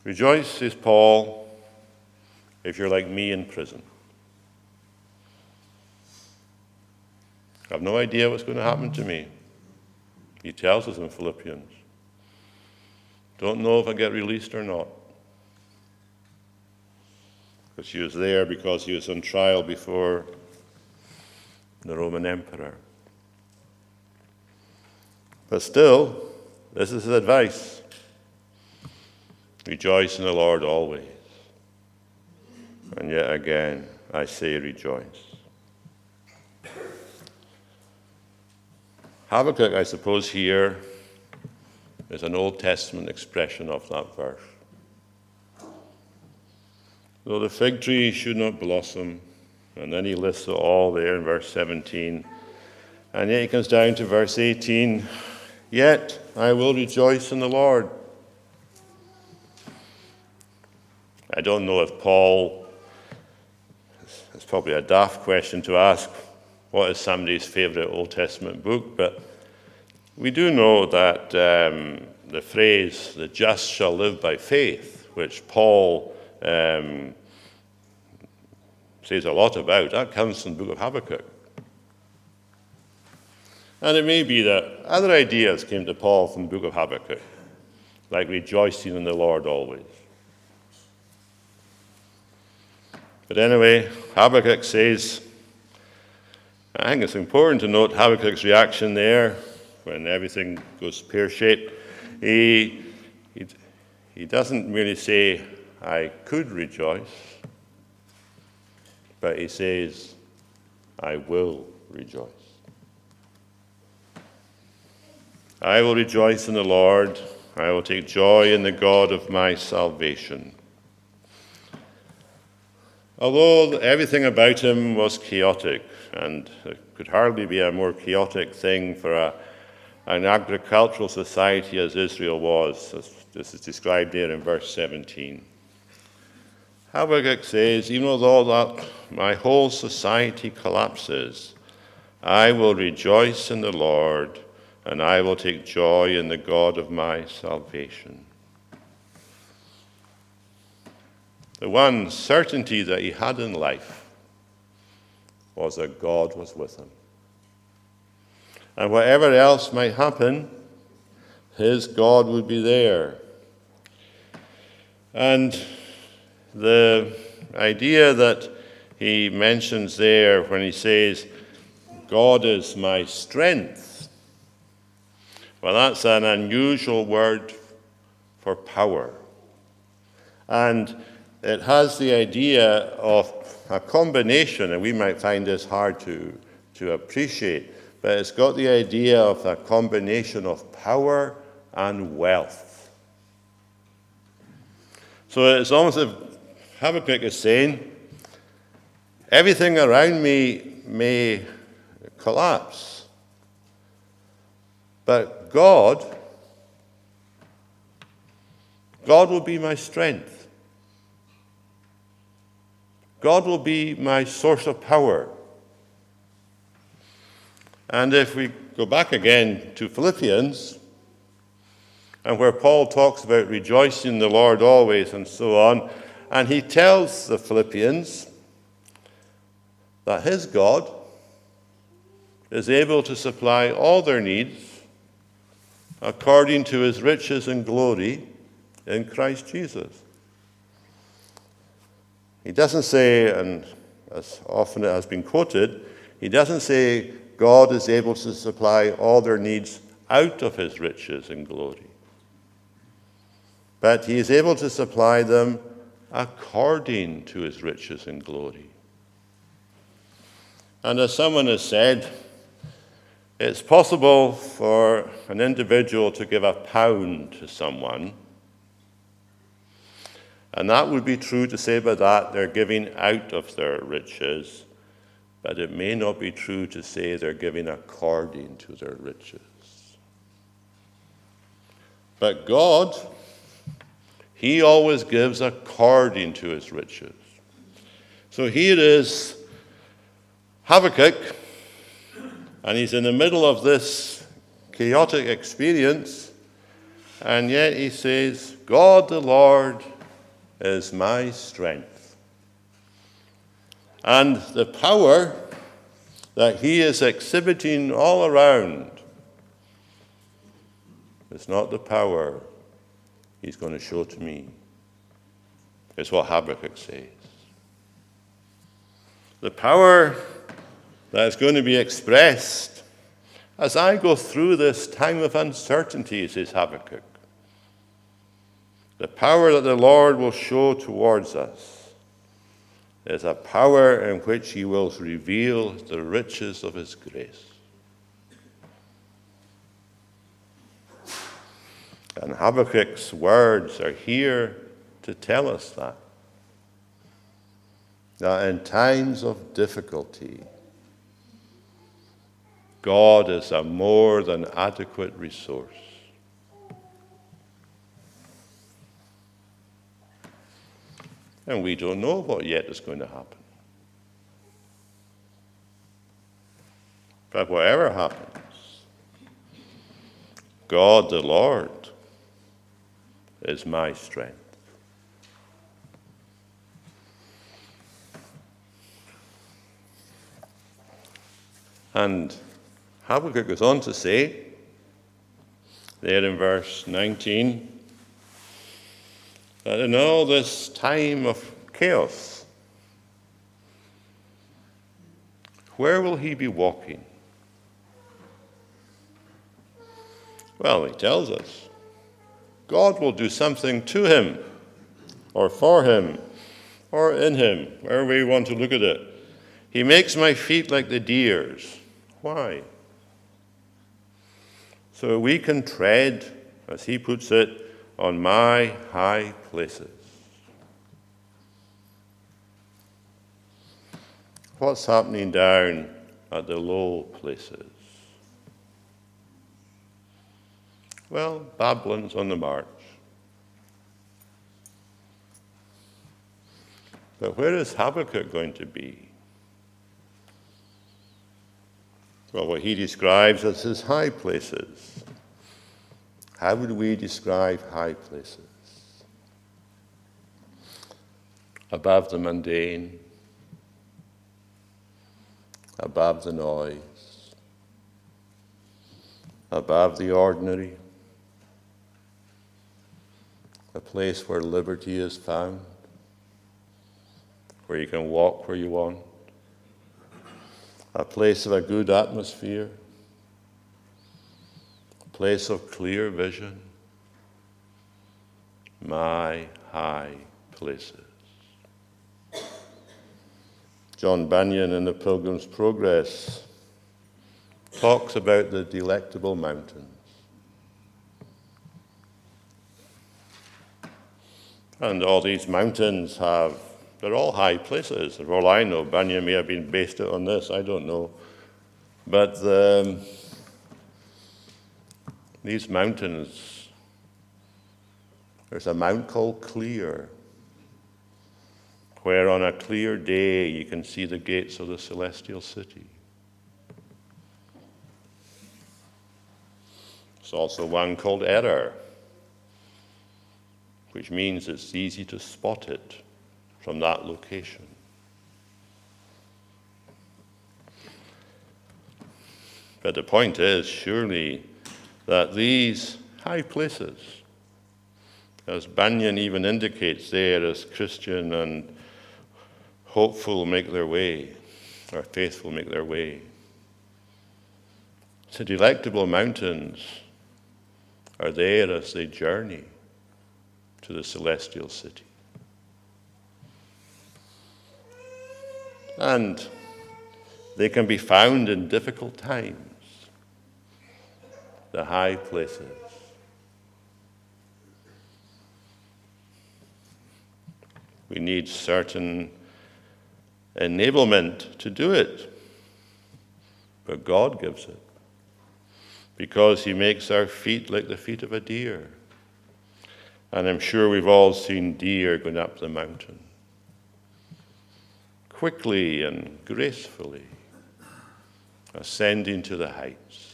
Rejoice, 0.04 0.48
says 0.48 0.74
Paul, 0.74 1.50
if 2.64 2.78
you're 2.78 2.90
like 2.90 3.10
me 3.10 3.32
in 3.32 3.46
prison. 3.46 3.82
I 7.70 7.74
have 7.74 7.82
no 7.82 7.98
idea 7.98 8.30
what's 8.30 8.44
going 8.44 8.58
to 8.58 8.64
happen 8.64 8.92
to 8.94 9.04
me. 9.04 9.28
He 10.44 10.54
tells 10.54 10.88
us 10.88 10.98
in 10.98 11.10
Philippians. 11.10 11.70
Don't 13.38 13.60
know 13.62 13.80
if 13.80 13.88
I 13.88 13.94
get 13.94 14.12
released 14.12 14.56
or 14.56 14.64
not. 14.64 14.88
Because 17.76 17.92
he 17.92 18.00
was 18.00 18.14
there 18.14 18.46
because 18.46 18.86
he 18.86 18.94
was 18.94 19.10
on 19.10 19.22
trial 19.22 19.62
before 19.62 20.26
the 21.82 21.96
Roman 21.96 22.26
emperor. 22.26 22.76
But 25.50 25.62
still, 25.62 26.24
this 26.74 26.92
is 26.92 27.04
his 27.04 27.14
advice 27.14 27.82
rejoice 29.68 30.18
in 30.18 30.24
the 30.24 30.32
Lord 30.32 30.64
always. 30.64 31.04
And 32.96 33.12
yet 33.12 33.32
again, 33.32 33.88
I 34.14 34.26
say 34.26 34.58
rejoice. 34.58 35.37
Habakkuk, 39.30 39.74
I 39.74 39.84
suppose, 39.84 40.30
here 40.30 40.78
is 42.10 42.24
an 42.24 42.34
Old 42.34 42.60
Testament 42.60 43.10
expression 43.10 43.70
of 43.70 43.88
that 43.90 44.16
verse. 44.16 44.42
Though 47.26 47.40
the 47.40 47.50
fig 47.50 47.82
tree 47.82 48.12
should 48.12 48.38
not 48.38 48.58
blossom, 48.58 49.20
and 49.76 49.92
then 49.92 50.06
he 50.06 50.16
lists 50.16 50.48
it 50.48 50.52
all 50.52 50.94
there 50.94 51.18
in 51.18 51.26
verse 51.26 51.50
17. 51.50 52.24
And 53.13 53.30
yet 53.30 53.42
he 53.42 53.48
comes 53.48 53.68
down 53.68 53.96
to 53.96 54.06
verse 54.06 54.40
18 54.40 55.06
Yet 55.70 56.20
I 56.38 56.54
will 56.54 56.74
rejoice 56.74 57.34
in 57.34 57.40
the 57.40 57.50
Lord. 57.50 57.90
I 61.34 61.42
don't 61.42 61.66
know 61.66 61.82
if 61.82 62.00
Paul 62.00 62.66
it's 64.34 64.46
probably 64.46 64.74
a 64.74 64.82
daft 64.82 65.24
question 65.24 65.62
to 65.63 65.76
ask 65.76 66.10
what 66.78 66.92
is 66.92 67.00
somebody's 67.00 67.44
favorite 67.44 67.90
Old 67.90 68.12
Testament 68.12 68.63
book, 68.63 68.96
but 68.96 69.20
we 70.16 70.30
do 70.30 70.52
know 70.52 70.86
that 70.86 71.34
um, 71.34 72.06
the 72.28 72.40
phrase, 72.40 73.16
the 73.16 73.28
just 73.28 73.68
shall 73.68 73.98
live 73.98 74.22
by 74.22 74.38
faith, 74.38 75.08
which 75.16 75.48
Paul 75.48 76.16
um, 76.44 77.16
says 79.02 79.26
a 79.26 79.32
lot 79.32 79.58
about, 79.58 79.90
that 79.90 80.12
comes 80.12 80.44
from 80.44 80.56
the 80.56 80.63
book 80.63 80.74
of 80.74 80.78
Habakkuk. 80.78 81.26
And 83.82 83.98
it 83.98 84.06
may 84.06 84.22
be 84.22 84.44
that 84.44 84.86
other 84.86 85.10
ideas 85.10 85.63
came 85.63 85.84
to 85.88 85.96
Paul 85.96 86.28
from 86.28 86.44
the 86.44 86.50
book 86.50 86.63
of 86.63 86.76
Habakkuk, 86.76 87.22
like 88.12 88.30
rejoicing 88.30 88.96
in 88.96 89.04
the 89.04 89.13
Lord 89.13 89.48
always. 89.48 89.82
But 93.28 93.40
anyway, 93.40 93.90
Habakkuk 94.13 94.63
says, 94.63 95.27
I 96.80 96.90
think 96.90 97.02
it's 97.02 97.16
important 97.16 97.62
to 97.62 97.68
note 97.68 97.92
Habakkuk's 97.92 98.44
reaction 98.44 98.94
there 98.94 99.36
when 99.84 100.06
everything 100.06 100.62
goes 100.80 101.02
pear 101.02 101.28
shaped. 101.28 101.74
He, 102.22 102.84
he, 103.34 103.48
he 104.13 104.26
doesn't 104.26 104.72
really 104.72 104.94
say, 104.94 105.42
I 105.82 106.12
could 106.26 106.52
rejoice, 106.52 107.10
but 109.20 109.40
he 109.40 109.48
says, 109.48 110.13
I 111.00 111.18
will 111.18 111.66
rejoice. 111.90 112.30
I 115.60 115.82
will 115.82 115.96
rejoice 115.96 116.48
in 116.48 116.54
the 116.54 116.63
Lord. 116.63 117.20
I 117.56 117.72
will 117.72 117.82
take 117.82 118.06
joy 118.06 118.54
in 118.54 118.62
the 118.62 118.72
God 118.72 119.12
of 119.12 119.32
my 119.32 119.56
salvation. 119.56 120.54
Although 123.18 123.80
everything 123.80 124.26
about 124.26 124.60
him 124.60 124.94
was 124.94 125.18
chaotic, 125.18 125.84
and 126.13 126.50
it 126.65 126.80
could 126.96 127.08
hardly 127.08 127.46
be 127.46 127.60
a 127.60 127.72
more 127.72 127.93
chaotic 127.93 128.54
thing 128.54 128.96
for 128.96 129.13
a, 129.13 129.34
an 130.06 130.26
agricultural 130.26 131.10
society 131.10 131.80
as 131.80 131.96
Israel 131.96 132.39
was, 132.39 132.93
as 132.93 133.13
this 133.34 133.54
is 133.54 133.62
described 133.62 134.13
here 134.13 134.32
in 134.32 134.41
verse 134.41 134.74
17. 134.74 135.43
Habakkuk 136.91 137.43
says, 137.43 137.91
even 137.91 138.20
though 138.20 138.43
that 138.43 138.86
my 139.12 139.36
whole 139.36 139.70
society 139.70 140.50
collapses, 140.50 141.54
I 142.24 142.52
will 142.52 142.74
rejoice 142.74 143.52
in 143.52 143.62
the 143.62 143.72
Lord 143.72 144.39
and 144.86 145.04
I 145.04 145.22
will 145.22 145.36
take 145.36 145.65
joy 145.65 146.17
in 146.17 146.30
the 146.30 146.38
God 146.38 146.78
of 146.78 146.89
my 146.89 147.26
salvation. 147.26 148.26
The 151.60 151.70
one 151.70 152.10
certainty 152.10 152.84
that 152.84 153.02
he 153.02 153.12
had 153.12 153.39
in 153.39 153.54
life 153.54 153.97
was 155.58 155.76
that 155.76 156.00
God 156.00 156.38
was 156.38 156.56
with 156.56 156.78
him. 156.78 156.89
And 158.78 158.91
whatever 158.91 159.34
else 159.34 159.74
might 159.74 159.96
happen, 159.96 160.50
his 161.58 161.88
God 161.88 162.28
would 162.28 162.48
be 162.48 162.62
there. 162.62 163.15
And 165.15 165.60
the 166.54 167.17
idea 167.56 168.13
that 168.13 168.48
he 169.00 169.30
mentions 169.30 169.98
there 169.98 170.43
when 170.43 170.62
he 170.62 170.72
says, 170.72 171.26
God 172.08 172.46
is 172.46 172.78
my 172.78 173.04
strength, 173.06 174.10
well, 175.62 175.74
that's 175.74 176.06
an 176.06 176.24
unusual 176.24 177.06
word 177.06 177.52
for 178.39 178.56
power. 178.56 179.12
And 180.48 181.04
it 181.41 181.63
has 181.63 181.98
the 181.98 182.13
idea 182.13 182.89
of 182.98 183.57
a 183.70 183.80
combination, 183.80 184.74
and 184.74 184.82
we 184.82 184.94
might 184.94 185.20
find 185.20 185.46
this 185.46 185.66
hard 185.66 186.00
to, 186.02 186.38
to 186.76 186.92
appreciate, 186.94 187.72
but 188.02 188.18
it's 188.18 188.32
got 188.32 188.56
the 188.56 188.68
idea 188.68 189.22
of 189.22 189.46
a 189.46 189.56
combination 189.56 190.46
of 190.46 190.72
power 190.72 191.36
and 191.74 192.18
wealth. 192.18 192.90
So 195.30 195.60
it's 195.60 195.72
almost 195.72 195.98
as 195.98 196.10
if 196.10 196.16
Habakkuk 196.80 197.22
is 197.24 197.38
saying, 197.38 197.92
everything 199.32 199.78
around 199.78 200.24
me 200.24 200.76
may 200.86 201.46
collapse, 202.18 203.06
but 205.06 205.52
God, 205.52 206.06
God 209.06 209.30
will 209.30 209.42
be 209.42 209.58
my 209.58 209.76
strength. 209.76 210.37
God 213.28 213.46
will 213.46 213.58
be 213.58 213.94
my 213.94 214.24
source 214.24 214.68
of 214.68 214.80
power. 214.80 215.28
And 217.90 218.13
if 218.13 218.36
we 218.36 218.54
go 218.78 218.86
back 218.86 219.12
again 219.12 219.74
to 219.76 219.90
Philippians, 219.90 220.80
and 222.24 222.40
where 222.40 222.54
Paul 222.54 222.88
talks 222.88 223.26
about 223.26 223.50
rejoicing 223.50 224.13
in 224.13 224.20
the 224.20 224.30
Lord 224.30 224.62
always 224.62 225.12
and 225.12 225.28
so 225.28 225.60
on, 225.60 225.90
and 226.32 226.48
he 226.48 226.62
tells 226.62 227.28
the 227.28 227.38
Philippians 227.38 228.28
that 230.06 230.24
his 230.24 230.46
God 230.46 230.90
is 232.50 232.70
able 232.70 233.04
to 233.04 233.13
supply 233.13 233.72
all 233.72 234.02
their 234.02 234.22
needs 234.22 234.84
according 236.02 236.63
to 236.63 236.80
his 236.80 237.02
riches 237.02 237.50
and 237.50 237.66
glory 237.66 238.26
in 238.86 239.04
Christ 239.04 239.50
Jesus. 239.52 240.07
He 242.48 242.54
doesn't 242.54 242.84
say, 242.84 243.30
and 243.38 243.66
as 244.10 244.40
often 244.48 244.86
it 244.86 244.88
has 244.88 245.06
been 245.06 245.22
quoted, 245.22 245.86
he 246.22 246.30
doesn't 246.30 246.62
say 246.62 247.12
God 247.36 247.74
is 247.74 247.90
able 247.90 248.14
to 248.14 248.34
supply 248.34 248.92
all 248.92 249.20
their 249.20 249.38
needs 249.38 249.82
out 250.10 250.42
of 250.42 250.56
his 250.56 250.80
riches 250.80 251.30
and 251.30 251.46
glory. 251.46 251.84
But 253.82 254.06
he 254.06 254.18
is 254.18 254.32
able 254.32 254.56
to 254.56 254.70
supply 254.70 255.24
them 255.24 255.60
according 256.10 257.26
to 257.26 257.42
his 257.42 257.64
riches 257.64 258.08
and 258.08 258.24
glory. 258.24 258.70
And 260.84 261.02
as 261.02 261.14
someone 261.14 261.48
has 261.48 261.66
said, 261.66 262.10
it's 263.42 263.62
possible 263.62 264.32
for 264.32 265.10
an 265.28 265.42
individual 265.42 266.14
to 266.14 266.26
give 266.26 266.46
a 266.46 266.54
pound 266.54 267.34
to 267.42 267.48
someone, 267.50 268.14
and 270.58 270.70
that 270.72 270.89
would 270.89 271.06
be 271.06 271.17
true 271.17 271.46
to 271.46 271.58
say 271.58 271.78
by 271.80 271.93
that 271.93 272.34
they're 272.34 272.48
giving 272.48 272.91
out 272.96 273.32
of 273.32 273.56
their 273.56 273.80
riches, 273.84 274.65
but 275.43 275.60
it 275.60 275.72
may 275.72 275.93
not 275.93 276.20
be 276.20 276.32
true 276.32 276.65
to 276.65 276.82
say 276.82 277.15
they're 277.15 277.34
giving 277.34 277.67
according 277.67 278.58
to 278.58 278.74
their 278.74 278.96
riches. 279.00 279.39
But 282.20 282.48
God, 282.48 282.96
He 284.34 284.63
always 284.63 285.04
gives 285.04 285.41
according 285.41 286.34
to 286.34 286.48
His 286.48 286.72
riches. 286.72 287.13
So 288.32 288.50
here 288.50 288.80
is 288.80 289.38
Habakkuk 290.63 291.36
and 292.63 292.78
he's 292.78 292.93
in 292.93 293.04
the 293.04 293.13
middle 293.13 293.46
of 293.46 293.63
this 293.63 294.26
chaotic 294.74 295.28
experience, 295.28 296.32
and 297.22 297.50
yet 297.50 297.78
he 297.78 297.89
says, 297.89 298.58
God 298.65 299.08
the 299.08 299.22
Lord 299.22 299.84
is 300.60 300.93
my 300.93 301.32
strength. 301.32 302.15
And 304.04 304.38
the 304.54 304.65
power 304.65 305.36
that 306.36 306.58
he 306.58 306.82
is 306.82 307.02
exhibiting 307.02 307.92
all 307.92 308.25
around 308.25 308.92
is 311.32 311.50
not 311.50 311.71
the 311.71 311.79
power 311.79 312.42
he's 313.42 313.56
going 313.56 313.73
to 313.73 313.79
show 313.79 314.04
to 314.04 314.19
me. 314.21 314.48
It's 315.98 316.12
what 316.12 316.27
Habakkuk 316.27 316.77
says. 316.77 317.08
The 319.42 319.52
power 319.52 320.15
that 321.12 321.27
is 321.27 321.36
going 321.36 321.56
to 321.56 321.63
be 321.63 321.75
expressed 321.75 322.84
as 323.58 323.75
I 323.75 323.98
go 323.98 324.15
through 324.15 324.58
this 324.58 324.88
time 324.88 325.17
of 325.19 325.36
uncertainty, 325.36 326.27
says 326.27 326.52
Habakkuk. 326.52 327.04
The 328.98 329.08
power 329.08 329.52
that 329.52 329.62
the 329.62 329.75
Lord 329.75 330.17
will 330.17 330.31
show 330.31 330.73
towards 330.73 331.35
us 331.35 331.91
is 333.06 333.23
a 333.23 333.35
power 333.35 334.00
in 334.10 334.19
which 334.21 334.52
He 334.52 334.65
will 334.65 334.89
reveal 335.00 335.71
the 335.71 336.02
riches 336.02 336.63
of 336.63 336.73
His 336.73 336.95
grace. 336.95 337.43
And 342.21 342.33
Habakkuk's 342.33 343.13
words 343.13 343.79
are 343.79 343.91
here 343.91 344.58
to 345.04 345.13
tell 345.13 345.48
us 345.48 345.69
that. 345.71 345.95
That 348.17 348.48
in 348.48 348.63
times 348.63 349.23
of 349.23 349.54
difficulty, 349.54 350.41
God 352.81 353.29
is 353.29 353.52
a 353.52 353.63
more 353.63 354.23
than 354.23 354.45
adequate 354.56 355.13
resource. 355.15 355.87
And 361.48 361.63
we 361.63 361.75
don't 361.75 362.02
know 362.02 362.19
what 362.19 362.45
yet 362.45 362.65
is 362.65 362.81
going 362.81 363.00
to 363.00 363.08
happen. 363.08 363.37
But 367.31 367.50
whatever 367.50 367.89
happens, 367.89 368.83
God 370.67 371.10
the 371.10 371.21
Lord 371.21 371.89
is 373.43 373.65
my 373.65 373.93
strength. 373.93 374.35
And 381.93 382.35
Habakkuk 383.04 383.48
goes 383.48 383.62
on 383.62 383.79
to 383.81 383.93
say, 383.93 384.43
there 386.02 386.23
in 386.23 386.37
verse 386.37 386.85
19, 386.85 387.77
that 389.68 389.82
in 389.82 389.94
all 389.94 390.26
this 390.26 390.70
time 390.70 391.26
of 391.26 391.44
chaos, 391.74 392.46
where 395.76 396.02
will 396.02 396.15
he 396.15 396.34
be 396.36 396.48
walking? 396.48 397.04
Well, 400.58 400.86
he 400.86 400.94
tells 400.94 401.30
us 401.30 401.68
God 402.70 403.02
will 403.02 403.12
do 403.12 403.28
something 403.28 403.84
to 403.88 404.06
him, 404.06 404.38
or 405.34 405.50
for 405.50 405.84
him, 405.84 406.18
or 406.94 407.12
in 407.12 407.36
him, 407.36 407.68
wherever 407.82 408.06
we 408.06 408.24
want 408.24 408.48
to 408.48 408.56
look 408.56 408.72
at 408.72 408.82
it. 408.82 409.02
He 409.70 409.84
makes 409.84 410.15
my 410.15 410.34
feet 410.34 410.72
like 410.72 410.88
the 410.88 411.02
deer's. 411.02 411.78
Why? 412.22 412.62
So 414.94 415.20
we 415.20 415.38
can 415.38 415.62
tread, 415.62 416.24
as 416.70 416.86
he 416.86 416.98
puts 416.98 417.32
it, 417.32 417.67
on 417.98 418.21
my 418.21 418.73
high 418.91 419.33
places. 419.50 419.89
What's 424.60 424.85
happening 424.85 425.31
down 425.31 425.89
at 426.31 426.48
the 426.48 426.58
low 426.58 427.04
places? 427.04 427.71
Well, 431.10 431.39
Babylon's 431.58 432.15
on 432.15 432.29
the 432.29 432.35
march. 432.35 432.65
But 437.19 437.37
where 437.37 437.56
is 437.56 437.73
Habakkuk 437.73 438.31
going 438.31 438.54
to 438.54 438.65
be? 438.65 439.10
Well, 442.33 442.48
what 442.48 442.62
he 442.62 442.75
describes 442.75 443.43
as 443.45 443.62
his 443.63 443.81
high 443.81 444.10
places. 444.10 445.04
How 446.38 446.54
would 446.56 446.71
we 446.71 446.96
describe 446.96 447.67
high 447.71 447.94
places? 447.94 448.40
Above 451.71 452.10
the 452.10 452.19
mundane, 452.19 453.00
above 455.79 456.23
the 456.23 456.31
noise, 456.31 457.33
above 459.52 459.98
the 459.98 460.12
ordinary, 460.12 460.73
a 463.73 463.79
place 463.79 464.29
where 464.29 464.42
liberty 464.42 464.98
is 464.98 465.17
found, 465.17 465.60
where 467.65 467.79
you 467.79 467.88
can 467.88 468.10
walk 468.10 468.48
where 468.48 468.58
you 468.58 468.69
want, 468.69 468.98
a 470.94 471.04
place 471.04 471.46
of 471.46 471.52
a 471.52 471.62
good 471.62 471.90
atmosphere, 471.90 472.69
place 475.18 475.50
of 475.50 475.72
clear 475.72 476.12
vision, 476.12 476.62
my 478.86 479.48
high 479.72 480.13
places. 480.52 481.02
John 483.96 484.30
Bunyan 484.30 484.74
in 484.74 484.86
The 484.86 484.94
Pilgrim's 484.94 485.48
Progress 485.48 486.44
talks 487.80 488.15
about 488.15 488.52
the 488.52 488.63
delectable 488.63 489.36
mountains. 489.36 489.88
And 494.80 495.02
all 495.02 495.22
these 495.22 495.48
mountains 495.48 496.15
have, 496.18 496.60
they're 497.02 497.15
all 497.15 497.32
high 497.32 497.58
places. 497.58 498.18
For 498.18 498.32
all 498.34 498.48
I 498.48 498.63
know, 498.63 498.84
Bunyan 498.84 499.26
may 499.26 499.32
have 499.32 499.48
been 499.48 499.72
based 499.72 500.00
on 500.00 500.26
this, 500.26 500.52
I 500.52 500.62
don't 500.62 500.86
know. 500.86 501.10
But 502.06 502.36
the, 502.36 503.04
these 505.48 505.69
mountains, 505.69 506.69
there's 508.50 508.67
a 508.67 508.73
mount 508.73 509.08
called 509.08 509.41
Clear, 509.41 510.10
where 512.04 512.29
on 512.29 512.43
a 512.43 512.54
clear 512.54 512.98
day 512.98 513.48
you 513.48 513.65
can 513.65 513.83
see 513.83 514.06
the 514.06 514.17
gates 514.17 514.60
of 514.60 514.67
the 514.67 514.77
celestial 514.77 515.41
city. 515.41 515.85
There's 520.17 520.33
also 520.33 520.65
one 520.65 520.95
called 520.95 521.23
Error 521.23 521.73
which 523.98 524.12
means 524.12 524.48
it's 524.48 524.75
easy 524.75 525.04
to 525.04 525.17
spot 525.17 525.69
it 525.69 526.04
from 526.60 526.79
that 526.79 527.04
location. 527.04 527.65
But 532.83 532.93
the 532.93 533.02
point 533.02 533.39
is, 533.39 533.65
surely, 533.65 534.43
that 535.08 535.34
these 535.34 535.98
high 536.22 536.44
places, 536.44 537.00
as 538.46 538.68
Bunyan 538.68 539.18
even 539.18 539.44
indicates 539.44 540.12
there, 540.12 540.46
as 540.46 540.64
Christian 540.64 541.34
and 541.34 541.76
hopeful 542.86 543.46
make 543.46 543.72
their 543.72 543.88
way, 543.88 544.36
or 544.94 545.02
faithful 545.02 545.52
make 545.52 545.70
their 545.70 545.84
way, 545.84 546.22
the 548.38 548.46
delectable 548.46 549.08
mountains 549.08 549.80
are 551.20 551.32
there 551.32 551.72
as 551.72 551.94
they 551.94 552.06
journey 552.06 552.64
to 553.82 553.94
the 553.94 554.04
celestial 554.04 554.70
city. 554.70 555.04
And 559.00 559.44
they 560.58 560.70
can 560.70 560.86
be 560.86 560.98
found 560.98 561.50
in 561.50 561.68
difficult 561.68 562.18
times, 562.18 562.67
the 564.72 564.84
high 564.84 565.15
places. 565.15 565.72
We 571.10 571.20
need 571.20 571.48
certain 571.48 572.32
enablement 573.60 574.58
to 574.58 574.70
do 574.70 574.92
it, 574.92 575.34
but 576.86 577.04
God 577.04 577.40
gives 577.42 577.65
it 577.65 577.80
because 579.18 579.63
He 579.63 579.74
makes 579.74 580.12
our 580.12 580.28
feet 580.28 580.70
like 580.70 580.88
the 580.88 580.98
feet 580.98 581.24
of 581.24 581.34
a 581.34 581.40
deer. 581.40 581.90
And 583.32 583.48
I'm 583.48 583.60
sure 583.60 583.90
we've 583.90 584.08
all 584.08 584.34
seen 584.34 584.74
deer 584.78 585.18
going 585.18 585.38
up 585.38 585.60
the 585.60 585.68
mountain. 585.68 586.20
Quickly 588.30 589.04
and 589.04 589.40
gracefully, 589.46 590.24
ascending 591.74 592.44
to 592.44 592.56
the 592.56 592.70
heights. 592.70 593.27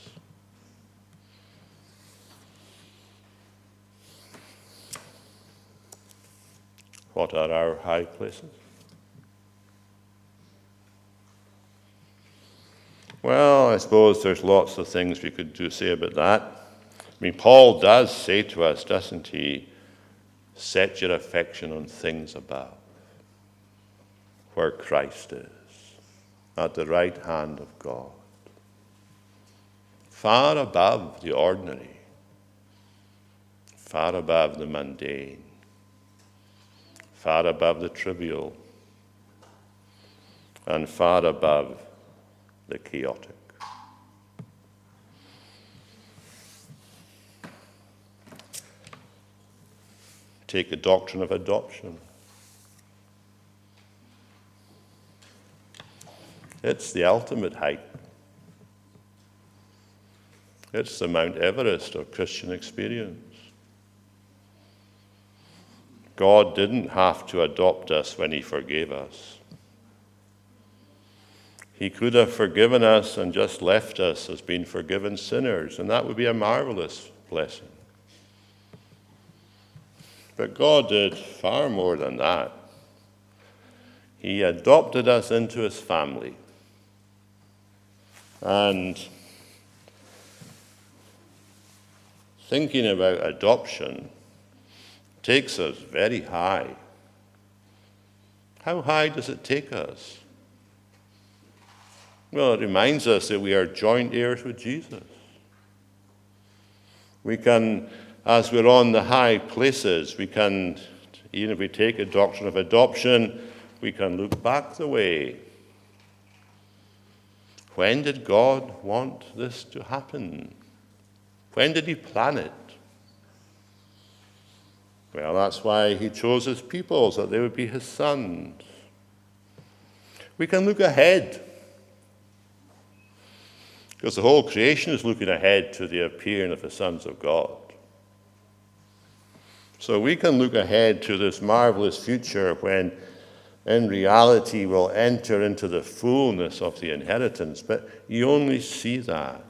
What 7.14 7.34
are 7.34 7.52
our 7.52 7.76
high 7.78 8.06
places? 8.06 8.50
Well, 13.22 13.70
I 13.70 13.78
suppose 13.78 14.22
there's 14.22 14.44
lots 14.44 14.78
of 14.78 14.88
things 14.88 15.22
we 15.22 15.32
could 15.32 15.54
do 15.54 15.70
say 15.70 15.92
about 15.92 16.14
that. 16.16 16.42
I 16.42 17.16
mean, 17.22 17.36
Paul 17.36 17.80
does 17.80 18.16
say 18.16 18.44
to 18.44 18.64
us, 18.64 18.84
doesn't 18.84 19.28
he? 19.28 19.70
Set 20.56 21.02
your 21.02 21.14
affection 21.14 21.72
on 21.72 21.86
things 21.86 22.36
above, 22.36 22.76
where 24.56 24.72
Christ 24.72 25.32
is, 25.32 25.48
at 26.58 26.74
the 26.74 26.86
right 26.86 27.18
hand 27.26 27.60
of 27.60 27.80
God. 27.80 28.12
Far 30.10 30.58
above 30.58 31.22
the 31.22 31.32
ordinary, 31.32 31.98
far 33.78 34.16
above 34.16 34.58
the 34.58 34.68
mundane, 34.68 35.44
far 37.24 37.48
above 37.48 37.80
the 37.80 37.88
trivial, 37.88 38.54
and 40.68 40.90
far 40.90 41.26
above 41.26 41.82
the 42.68 42.78
chaotic. 42.78 43.30
take 50.48 50.70
the 50.70 50.76
doctrine 50.76 51.24
of 51.24 51.32
adoption. 51.32 51.98
It's 56.62 56.92
the 56.92 57.06
ultimate 57.06 57.56
height. 57.56 57.80
It's 60.74 61.00
the 61.00 61.08
Mount 61.08 61.38
Everest 61.38 61.96
of 61.96 62.12
Christian 62.12 62.52
experience. 62.52 63.33
God 66.16 66.56
didn't 66.56 66.90
have 66.90 67.26
to 67.28 67.42
adopt 67.42 67.92
us 67.92 68.18
when 68.18 68.32
He 68.32 68.42
forgave 68.42 68.92
us. 68.92 69.40
He 71.74 71.90
could 71.90 72.14
have 72.14 72.32
forgiven 72.32 72.84
us 72.84 73.18
and 73.18 73.34
just 73.34 73.62
left 73.62 74.00
us 74.00 74.30
as 74.30 74.42
being 74.42 74.64
forgiven 74.64 75.18
sinners, 75.18 75.80
and 75.80 75.90
that 75.90 76.06
would 76.06 76.16
be 76.16 76.28
a 76.28 76.34
marvelous 76.34 77.10
blessing. 77.30 77.68
But 80.36 80.54
God 80.54 80.88
did 80.90 81.18
far 81.18 81.70
more 81.70 81.96
than 81.98 82.18
that. 82.18 82.52
He 84.20 84.42
adopted 84.42 85.08
us 85.08 85.32
into 85.32 85.60
his 85.60 85.80
family. 85.80 86.36
And 88.42 88.98
thinking 92.48 92.88
about 92.88 93.26
adoption 93.26 94.10
takes 95.24 95.58
us 95.58 95.78
very 95.78 96.22
high. 96.22 96.76
How 98.64 98.82
high 98.82 99.10
does 99.10 99.30
it 99.30 99.44
take 99.44 99.74
us? 99.74 100.20
Well, 102.32 102.54
it 102.54 102.60
reminds 102.60 103.08
us 103.08 103.28
that 103.30 103.40
we 103.40 103.54
are 103.54 103.66
joint 103.66 104.14
heirs 104.14 104.44
with 104.44 104.58
Jesus. 104.58 105.04
We 107.24 107.38
can, 107.38 107.90
as 108.26 108.52
we're 108.52 108.68
on 108.68 108.92
the 108.92 109.04
high 109.04 109.38
places, 109.38 110.18
we 110.18 110.28
can, 110.28 110.80
even 111.32 111.52
if 111.52 111.60
we 111.60 111.68
take 111.68 112.00
a 112.00 112.06
doctrine 112.06 112.48
of 112.48 112.56
adoption, 112.56 113.50
we 113.82 113.92
can 113.92 114.18
look 114.18 114.42
back 114.42 114.76
the 114.76 114.88
way. 114.88 115.38
When 117.76 118.02
did 118.02 118.26
God 118.26 118.84
want 118.84 119.38
this 119.38 119.64
to 119.66 119.84
happen? 119.84 120.54
When 121.54 121.74
did 121.74 121.86
He 121.86 121.96
plan 121.96 122.38
it? 122.38 122.52
Well, 125.14 125.34
that's 125.34 125.64
why 125.64 125.96
He 125.96 126.10
chose 126.10 126.46
His 126.46 126.62
people, 126.62 127.12
so 127.12 127.22
that 127.22 127.32
they 127.32 127.40
would 127.40 127.56
be 127.56 127.68
His 127.68 127.84
sons. 127.84 128.62
We 130.38 130.48
can 130.48 130.66
look 130.66 130.80
ahead. 130.80 131.42
Because 133.96 134.16
the 134.16 134.22
whole 134.22 134.44
creation 134.44 134.94
is 134.94 135.06
looking 135.06 135.30
ahead 135.30 135.72
to 135.74 135.88
the 135.88 136.02
appearing 136.06 136.52
of 136.52 136.62
the 136.62 136.72
sons 136.72 137.06
of 137.06 137.20
God. 137.20 137.52
So 139.80 140.00
we 140.00 140.16
can 140.16 140.40
look 140.40 140.54
ahead 140.54 141.02
to 141.04 141.18
this 141.18 141.42
marvelous 141.42 142.04
future 142.04 142.56
when 142.56 142.92
in 143.66 143.88
reality 143.88 144.66
we'll 144.66 144.90
enter 144.90 145.42
into 145.42 145.68
the 145.68 145.82
fullness 145.82 146.62
of 146.62 146.80
the 146.80 146.92
inheritance, 146.92 147.62
but 147.62 147.90
you 148.08 148.30
only 148.30 148.60
see 148.60 148.98
that 148.98 149.44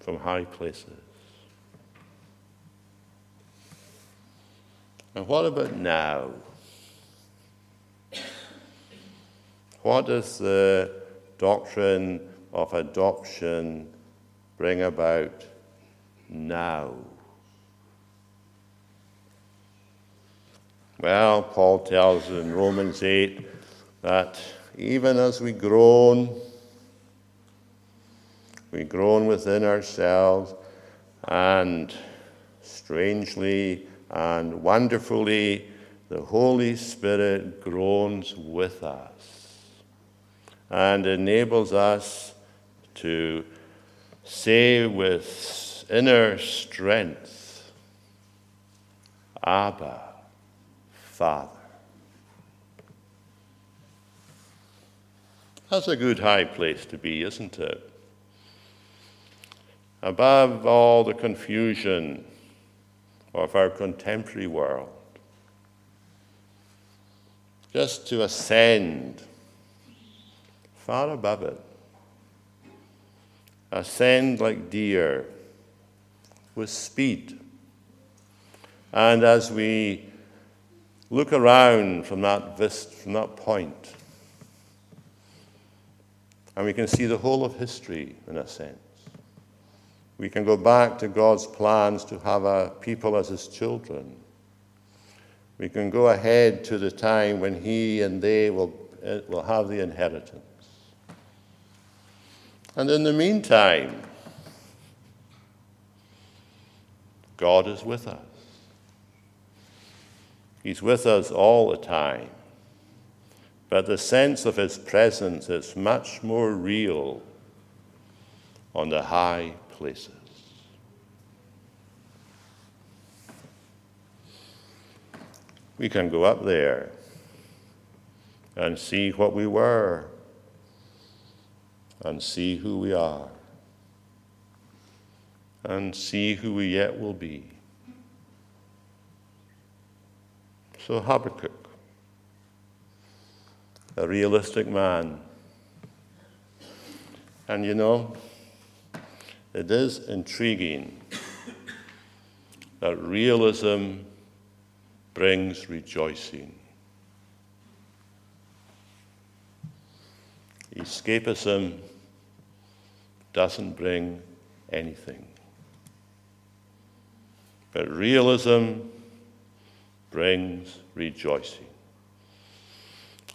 from 0.00 0.18
high 0.18 0.44
places. 0.44 1.03
And 5.14 5.28
what 5.28 5.44
about 5.44 5.76
now? 5.76 6.30
What 9.82 10.06
does 10.06 10.38
the 10.38 10.90
doctrine 11.38 12.20
of 12.52 12.72
adoption 12.74 13.92
bring 14.58 14.82
about 14.82 15.44
now? 16.28 16.94
Well, 21.00 21.42
Paul 21.42 21.80
tells 21.80 22.28
in 22.30 22.52
Romans 22.52 23.02
8 23.02 23.46
that 24.02 24.40
even 24.76 25.18
as 25.18 25.40
we 25.40 25.52
groan, 25.52 26.40
we 28.70 28.84
groan 28.84 29.26
within 29.26 29.64
ourselves, 29.64 30.54
and 31.28 31.94
strangely 32.62 33.86
and 34.14 34.62
wonderfully, 34.62 35.66
the 36.08 36.20
Holy 36.20 36.76
Spirit 36.76 37.60
groans 37.60 38.36
with 38.36 38.84
us 38.84 39.58
and 40.70 41.04
enables 41.04 41.72
us 41.72 42.32
to 42.94 43.44
say 44.22 44.86
with 44.86 45.84
inner 45.90 46.38
strength, 46.38 47.72
Abba. 49.44 50.00
Father. 50.92 51.50
That's 55.70 55.88
a 55.88 55.96
good 55.96 56.20
high 56.20 56.44
place 56.44 56.86
to 56.86 56.98
be, 56.98 57.22
isn't 57.22 57.58
it? 57.58 57.90
Above 60.02 60.66
all 60.66 61.02
the 61.02 61.14
confusion 61.14 62.24
of 63.34 63.56
our 63.56 63.68
contemporary 63.68 64.46
world, 64.46 64.88
just 67.72 68.06
to 68.08 68.22
ascend 68.22 69.22
far 70.76 71.10
above 71.10 71.42
it, 71.42 71.60
ascend 73.72 74.40
like 74.40 74.70
deer 74.70 75.26
with 76.54 76.70
speed. 76.70 77.40
And 78.92 79.24
as 79.24 79.50
we 79.50 80.04
look 81.10 81.32
around 81.32 82.06
from 82.06 82.20
that 82.20 82.56
vista, 82.56 82.94
from 82.94 83.14
that 83.14 83.36
point, 83.36 83.94
and 86.56 86.64
we 86.64 86.72
can 86.72 86.86
see 86.86 87.06
the 87.06 87.18
whole 87.18 87.44
of 87.44 87.56
history 87.56 88.14
in 88.28 88.36
a 88.36 88.46
sense. 88.46 88.83
We 90.24 90.30
can 90.30 90.42
go 90.42 90.56
back 90.56 90.96
to 91.00 91.08
God's 91.08 91.46
plans 91.46 92.02
to 92.06 92.18
have 92.20 92.44
a 92.44 92.72
people 92.80 93.14
as 93.14 93.28
his 93.28 93.46
children. 93.46 94.16
We 95.58 95.68
can 95.68 95.90
go 95.90 96.08
ahead 96.08 96.64
to 96.64 96.78
the 96.78 96.90
time 96.90 97.40
when 97.40 97.62
he 97.62 98.00
and 98.00 98.22
they 98.22 98.48
will, 98.48 98.72
eh, 99.02 99.20
will 99.28 99.42
have 99.42 99.68
the 99.68 99.80
inheritance. 99.80 100.40
And 102.74 102.88
in 102.88 103.02
the 103.02 103.12
meantime, 103.12 104.00
God 107.36 107.68
is 107.68 107.84
with 107.84 108.08
us. 108.08 108.24
He's 110.62 110.80
with 110.80 111.04
us 111.04 111.30
all 111.30 111.70
the 111.70 111.76
time. 111.76 112.30
But 113.68 113.84
the 113.84 113.98
sense 113.98 114.46
of 114.46 114.56
His 114.56 114.78
presence 114.78 115.50
is 115.50 115.76
much 115.76 116.22
more 116.22 116.54
real 116.54 117.20
on 118.74 118.88
the 118.88 119.02
high 119.02 119.56
places. 119.84 120.14
We 125.76 125.90
can 125.90 126.08
go 126.08 126.24
up 126.24 126.42
there 126.42 126.90
and 128.56 128.78
see 128.78 129.10
what 129.10 129.34
we 129.34 129.46
were 129.46 130.06
and 132.02 132.22
see 132.22 132.56
who 132.56 132.78
we 132.78 132.94
are 132.94 133.28
and 135.64 135.94
see 135.94 136.32
who 136.32 136.54
we 136.54 136.68
yet 136.68 136.98
will 136.98 137.12
be. 137.12 137.44
So 140.86 140.98
Habakkuk, 140.98 141.68
a 143.98 144.08
realistic 144.08 144.66
man. 144.66 145.20
And 147.48 147.66
you 147.66 147.74
know, 147.74 148.16
it 149.54 149.70
is 149.70 150.00
intriguing 150.08 151.00
that 152.80 153.00
realism 153.00 153.98
brings 155.14 155.70
rejoicing. 155.70 156.52
Escapism 160.76 161.78
doesn't 163.32 163.76
bring 163.76 164.20
anything. 164.72 165.24
But 167.72 167.88
realism 167.88 168.80
brings 170.10 170.80
rejoicing. 170.94 171.66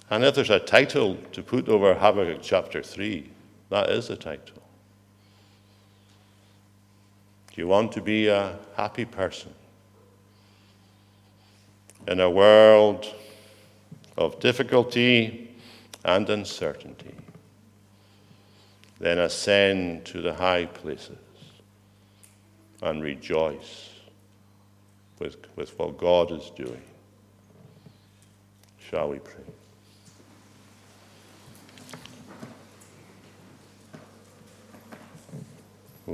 And 0.10 0.26
if 0.26 0.36
there's 0.36 0.50
a 0.50 0.60
title 0.60 1.16
to 1.32 1.42
put 1.42 1.70
over 1.70 1.94
Habakkuk 1.94 2.40
chapter 2.42 2.84
3, 2.84 3.30
that 3.70 3.90
is 3.90 4.08
the 4.08 4.18
title. 4.18 4.59
You 7.60 7.68
want 7.68 7.92
to 7.92 8.02
be 8.02 8.28
a 8.28 8.58
happy 8.78 9.04
person 9.04 9.54
in 12.08 12.22
a 12.22 12.30
world 12.30 13.14
of 14.18 14.40
difficulty 14.40 15.54
and 16.06 16.30
uncertainty? 16.30 17.14
Then 19.02 19.20
ascend 19.20 20.06
to 20.06 20.22
the 20.22 20.34
high 20.34 20.68
places 20.68 21.18
and 22.82 23.04
rejoice 23.04 23.90
with, 25.20 25.36
with 25.58 25.78
what 25.78 25.98
God 25.98 26.32
is 26.32 26.54
doing. 26.56 26.84
Shall 28.90 29.10
we 29.10 29.20
pray? 29.20 29.44